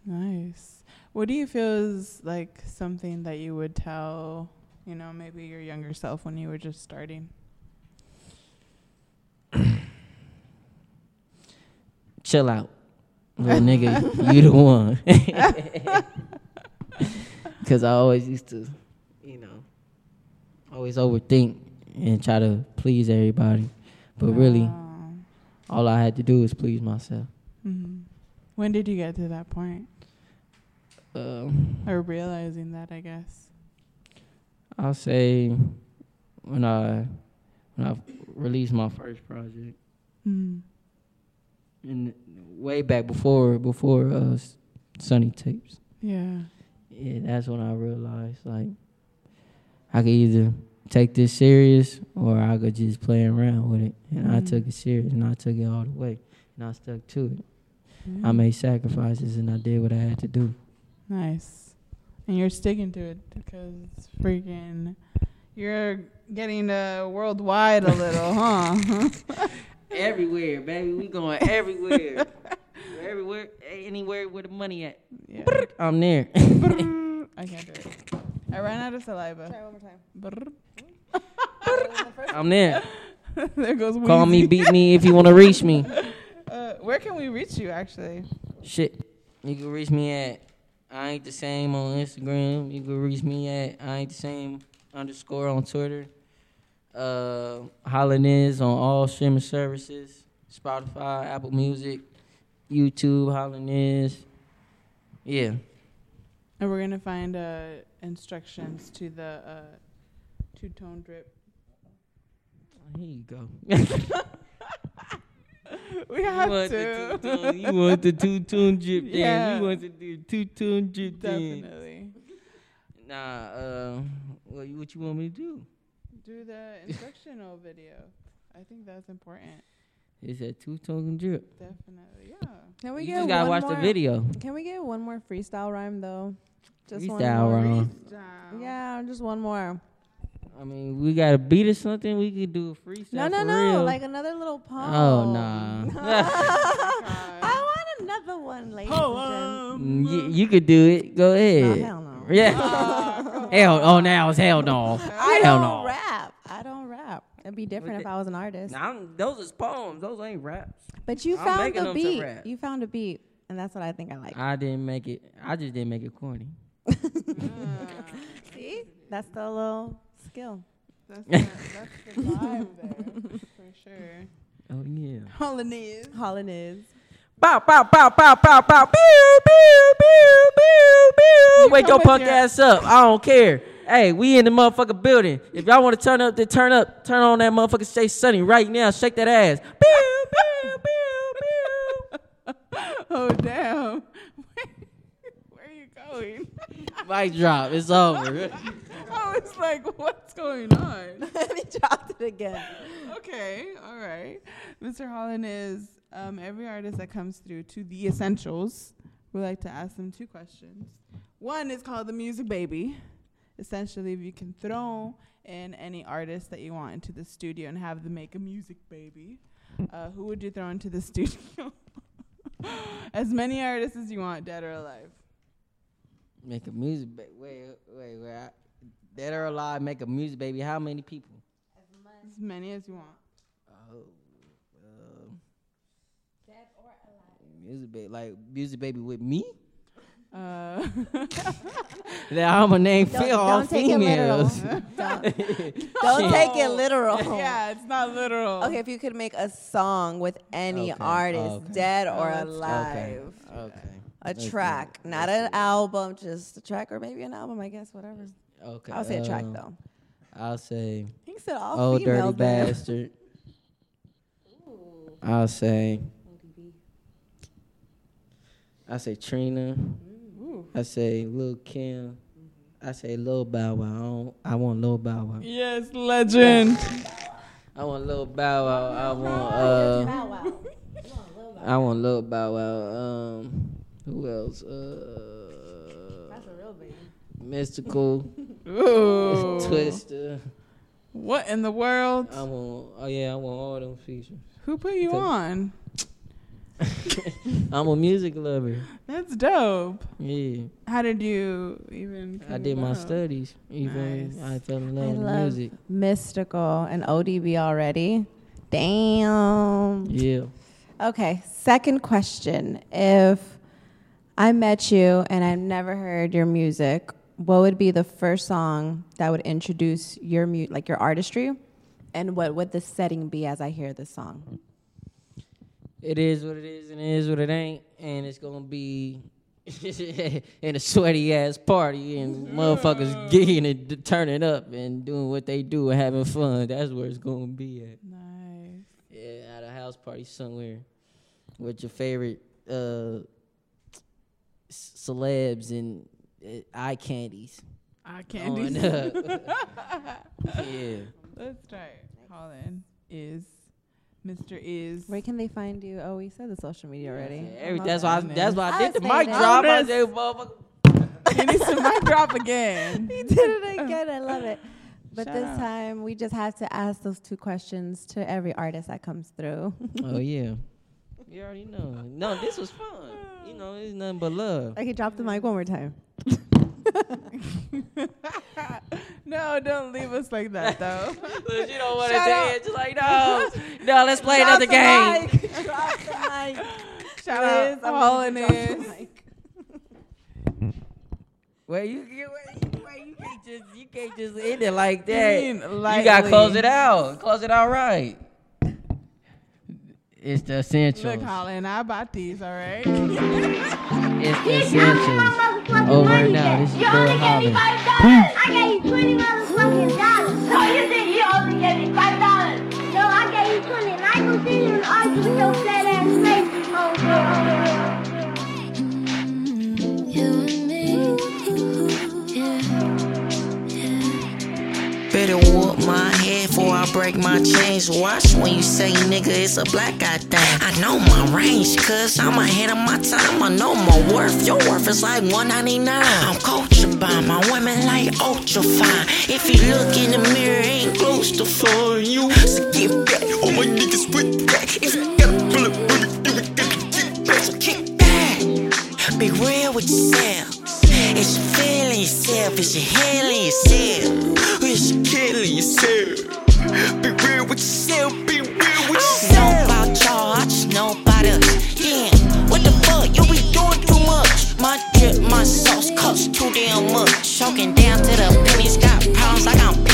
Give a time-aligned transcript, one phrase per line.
[0.05, 0.78] Nice.
[1.13, 1.67] What do you feel
[1.97, 4.49] is like something that you would tell,
[4.85, 7.29] you know, maybe your younger self when you were just starting?
[12.23, 12.69] Chill out,
[13.37, 14.33] little nigga.
[14.33, 14.99] You the one.
[17.59, 18.67] Because I always used to,
[19.23, 19.63] you know,
[20.73, 21.55] always overthink
[21.93, 23.69] and try to please everybody.
[24.17, 25.13] But really, Oh.
[25.69, 27.27] all I had to do was please myself.
[27.67, 27.99] Mm-hmm.
[28.55, 29.87] When did you get to that point,
[31.15, 32.91] Um, or realizing that?
[32.91, 33.47] I guess.
[34.77, 35.49] I'll say
[36.43, 37.05] when I
[37.75, 37.95] when I
[38.35, 39.77] released my first project,
[40.27, 40.61] Mm.
[41.83, 42.13] and
[42.57, 44.37] way back before before uh,
[44.99, 45.77] Sunny Tapes.
[46.01, 46.39] Yeah.
[46.91, 48.67] Yeah, that's when I realized like
[49.93, 50.53] I could either
[50.89, 53.95] take this serious or I could just play around with it.
[54.11, 54.45] And I Mhm.
[54.49, 56.19] took it serious and I took it all the way.
[56.57, 57.45] And I stuck to it.
[58.23, 60.53] I made sacrifices and I did what I had to do.
[61.09, 61.73] Nice.
[62.27, 63.73] And you're sticking to it because
[64.21, 64.95] freaking
[65.55, 65.99] you're
[66.33, 69.09] getting uh, worldwide a little, huh?
[69.91, 70.93] Everywhere, baby.
[70.93, 72.25] We going everywhere.
[73.01, 74.99] everywhere, anywhere where the money at.
[75.27, 75.43] yeah.
[75.79, 76.29] I'm there.
[76.35, 77.87] I can't do it.
[78.53, 79.49] I ran out of saliva.
[79.49, 80.53] Try one more time.
[82.33, 82.83] I'm there.
[83.55, 85.85] there goes Call me, beat me if you want to reach me.
[86.49, 88.23] Uh, where can we reach you, actually?
[88.61, 89.01] Shit.
[89.43, 90.41] You can reach me at
[90.91, 92.71] I ain't the same on Instagram.
[92.71, 94.59] You can reach me at I ain't the same
[94.93, 96.07] underscore on Twitter.
[96.95, 100.25] Uh Holland Izz on all streaming services.
[100.51, 102.01] Spotify, Apple Music,
[102.71, 104.17] YouTube, Holland Izz.
[105.23, 105.53] Yeah.
[106.59, 107.67] And we're gonna find uh,
[108.01, 109.61] instructions to the uh,
[110.59, 111.31] two tone drip.
[112.97, 113.47] Here you go.
[116.09, 116.77] We have you want to.
[116.77, 119.15] The two-tone, you want the two tune drip dance.
[119.15, 119.57] Yeah.
[119.57, 121.61] You want to do two tune drip dance.
[121.61, 122.07] Definitely.
[123.07, 124.01] Nah, uh,
[124.45, 125.65] what you, what you want me to do?
[126.25, 127.93] Do the instructional video.
[128.55, 129.63] I think that's important.
[130.21, 131.57] It's a two tone drip.
[131.57, 132.35] Definitely.
[132.41, 132.49] Yeah.
[132.81, 134.25] Can we you get just gotta one watch more, the video.
[134.39, 136.35] Can we get one more freestyle rhyme though?
[136.87, 137.53] Just one Freestyle more.
[137.53, 137.89] rhyme.
[138.09, 138.61] Down.
[138.61, 139.79] Yeah, just one more.
[140.59, 142.17] I mean, we got a beat or something.
[142.17, 143.13] We could do a freestyle.
[143.13, 143.71] No, no, for no.
[143.71, 143.83] real.
[143.85, 144.93] Like another little poem.
[144.93, 145.85] oh nah.
[147.41, 150.05] I want another one, ladies and Poem.
[150.05, 151.15] Mm, you, you could do it.
[151.15, 151.63] Go ahead.
[151.63, 152.09] Oh, hell no.
[152.29, 152.51] Yeah.
[153.51, 153.79] hell.
[153.81, 154.99] Oh, now it's hell no.
[155.01, 155.85] I hell don't no.
[155.85, 156.33] rap.
[156.45, 157.23] I don't rap.
[157.43, 158.73] It'd be different What if I was an artist.
[158.73, 160.01] Nah, I'm- those is poems.
[160.01, 160.83] Those ain't raps.
[161.05, 162.23] But you I'm found making the beat.
[162.43, 164.37] You found a beat, and that's what I think I like.
[164.37, 165.23] I didn't make it.
[165.41, 166.49] I just didn't make it corny.
[168.53, 169.99] See, that's the little
[170.31, 170.63] skill.
[171.07, 174.25] That's the, that's the vibe there for sure.
[174.71, 175.19] Oh yeah.
[175.35, 176.07] Hollandaise.
[176.15, 176.77] Holland Izz.
[177.39, 178.85] Bow, bow, bow, bow, bow, bow.
[178.85, 181.63] Pew, pew, pew, pew, pew.
[181.63, 182.83] You Wake your punk your- ass up.
[182.85, 183.61] I don't care.
[183.87, 185.39] Hey, we in the motherfucking building.
[185.51, 187.03] If y'all want to turn up, then turn up.
[187.05, 188.91] Turn on that motherfucking Stay Sunny right now.
[188.91, 189.59] Shake that ass.
[189.59, 190.25] Pew,
[190.61, 192.53] pew, pew, pew.
[193.09, 194.03] Oh damn.
[195.49, 196.47] Where are you going?
[197.09, 197.71] Mic drop.
[197.71, 198.51] It's over.
[199.13, 201.09] I was like, what's going on?
[201.21, 202.63] and he dropped it again.
[203.17, 204.39] Okay, all right.
[204.83, 205.07] Mr.
[205.07, 208.93] Holland Izz um, every artist that comes through to the essentials.
[209.31, 210.87] We like to ask them two questions.
[211.39, 212.97] One is called the music baby.
[213.57, 217.77] Essentially, if you can throw in any artist that you want into the studio and
[217.77, 219.39] have them make a music baby,
[219.93, 221.71] uh, who would you throw into the studio?
[223.13, 225.11] as many artists as you want, dead or alive.
[226.43, 228.49] Make a music, ba- wait, wait, wait.
[229.11, 230.59] I, dead or alive, make a music, baby.
[230.59, 231.29] How many people?
[232.27, 233.07] As many as you want.
[233.91, 234.03] Oh,
[234.85, 235.39] um,
[237.65, 239.43] music baby, like music baby with me.
[240.33, 240.87] Uh,
[242.31, 244.59] That I'm gonna name Don't, Phil all don't take females.
[244.59, 244.95] don't
[246.01, 247.17] don't take it literal.
[247.37, 248.63] yeah, it's not literal.
[248.65, 251.73] Okay, if you could make a song with any Okay, artist, okay.
[251.73, 253.59] dead or Oh, that's- alive, okay.
[253.59, 253.89] Okay.
[254.21, 257.59] a Let's track, not an album, just a track or maybe an album.
[257.59, 258.27] I guess whatever.
[258.61, 258.69] Do it.
[258.69, 258.91] Okay.
[258.91, 259.73] I'll say a track um, though.
[260.35, 262.35] I'll say He said all Oh Dirty females.
[262.35, 262.65] then.
[262.67, 263.11] Bastard.
[265.21, 265.99] I'll say
[268.87, 269.75] I say Trina.
[270.73, 272.17] I say Lil Kim.
[272.81, 273.85] I say Lil Bow Wow.
[273.85, 275.39] I, don't, I want Lil Bow Wow.
[275.41, 276.77] Yes, legend.
[277.75, 278.91] I want Lil Bow Wow.
[278.93, 280.51] I want uh
[281.65, 283.39] I want Lil Bow Wow.
[283.41, 284.63] Um who else?
[284.63, 285.28] Uh
[287.43, 288.25] Mystikal.
[288.67, 289.57] Ooh.
[289.61, 290.39] Twista.
[291.11, 292.27] What in the world?
[292.33, 294.37] I want oh yeah, I want all them features.
[294.65, 295.71] Who put you on?
[297.71, 298.77] I'm a music lover.
[299.07, 300.03] That's dope.
[300.19, 300.63] Yeah.
[300.87, 302.43] How did you even?
[302.49, 302.97] I did my about?
[302.97, 303.55] studies.
[303.69, 304.51] Even Nice.
[304.51, 305.71] I fell in I love with love music.
[305.91, 308.25] Mystikal and ODB already.
[308.69, 310.05] Damn.
[310.09, 310.43] Yeah.
[311.01, 312.81] Okay, second question.
[312.91, 313.39] If
[314.37, 319.05] I met you and I've never heard your music, what would be the first song
[319.17, 321.51] that would introduce your mu- like your artistry?
[322.13, 324.59] And what would the setting be as I hear this song?
[326.01, 327.81] It is what it is and it is what it ain't.
[327.97, 329.21] And it's gonna be
[330.61, 335.45] in a sweaty ass party and motherfuckers gigging and d- turning up and doing what
[335.45, 336.67] they do and having fun.
[336.67, 337.99] That's where it's gonna be at.
[338.03, 338.81] Nice.
[339.11, 340.79] Yeah, at a house party somewhere
[341.57, 343.19] with your favorite uh
[343.93, 344.01] c-
[344.71, 346.05] celebs and
[346.73, 347.61] eye candies.
[348.05, 348.87] I on can't do.
[348.87, 350.65] up.
[350.65, 350.97] yeah.
[351.37, 351.89] Let's try.
[352.29, 353.43] Colin is
[354.25, 354.59] Mr.
[354.61, 355.07] Is.
[355.07, 355.99] Where can they find you?
[356.01, 357.35] Oh, we said the social media already.
[357.53, 359.27] Yeah, every, I'm that's not- why I, that's why I I did the say mic
[359.27, 359.37] that.
[359.39, 359.65] drop.
[359.65, 360.51] I said, motherfucker.
[361.35, 363.07] he needs to mic drop again.
[363.11, 364.09] He did it again.
[364.09, 364.59] I love it.
[365.11, 365.57] But Shout this out.
[365.59, 369.73] time we just have to ask those two questions to every artist that comes through.
[370.03, 370.53] Oh yeah.
[371.27, 372.03] You already know.
[372.05, 373.09] No, this was fun.
[373.47, 374.75] You know, it's nothing but love.
[374.77, 375.95] I can drop the mic one more time.
[379.25, 381.09] no, don't leave us like that though.
[381.49, 382.63] you don't want to dance.
[382.65, 383.49] Just like no,
[383.83, 384.05] no.
[384.05, 385.21] Let's play Drop another the game.
[385.23, 385.31] mic.
[385.65, 386.55] Drop the mic.
[387.23, 388.57] Shout Liz, out I want Colin you to drop
[390.59, 390.73] the
[391.67, 392.29] Well, you you,
[392.83, 395.43] well, you can't just you can't just end it like that.
[395.43, 395.59] You
[396.03, 397.19] gotta close it out.
[397.19, 398.17] Close it out right.
[400.21, 401.05] It's the essentials.
[401.05, 402.41] Look, Colin, I bought these.
[402.41, 402.83] All right.
[402.85, 405.48] It's the essentials.
[405.91, 407.55] Oh, Over and now, This is You only gave me $5.
[407.57, 410.37] I gave you twenty dollars fucking dollars.
[410.49, 412.59] So you think you only gave me five dollars?
[412.93, 413.91] No, I gave you twenty.
[413.91, 418.29] And I can continue to argue with your fat ass face, oh, homegirl.
[425.01, 426.11] Oh, Better walk my
[426.59, 427.89] before I break my chains.
[427.89, 430.57] Watch when you say nigga, it's a black guy thing.
[430.61, 433.41] I know my range, cuz I'm ahead of my time.
[433.41, 434.45] I know my worth.
[434.45, 435.87] Your worth is like 199.
[436.27, 439.05] I'm cultured by my women like ultra fine.
[439.35, 442.29] If you look in the mirror, ain't close to find you.
[442.31, 444.77] So get back, all my niggas with that.
[444.81, 447.43] If you got a bullet, bullet, get back.
[447.43, 448.39] So kick back.
[449.17, 450.47] Be real with yourself.
[451.21, 456.48] It's feeling yourself, it's healing yourself, it's killing yourself.
[457.01, 459.33] Be real with yourself, be real with yourself.
[459.33, 461.79] Know about y'all, I just know about us.
[461.79, 462.09] Yeah,
[462.49, 463.07] what the fuck?
[463.15, 464.57] You be doing too much.
[464.59, 467.37] My drip, my sauce costs too damn much.
[467.39, 469.88] Choking down to the pennies, got problems like I'm.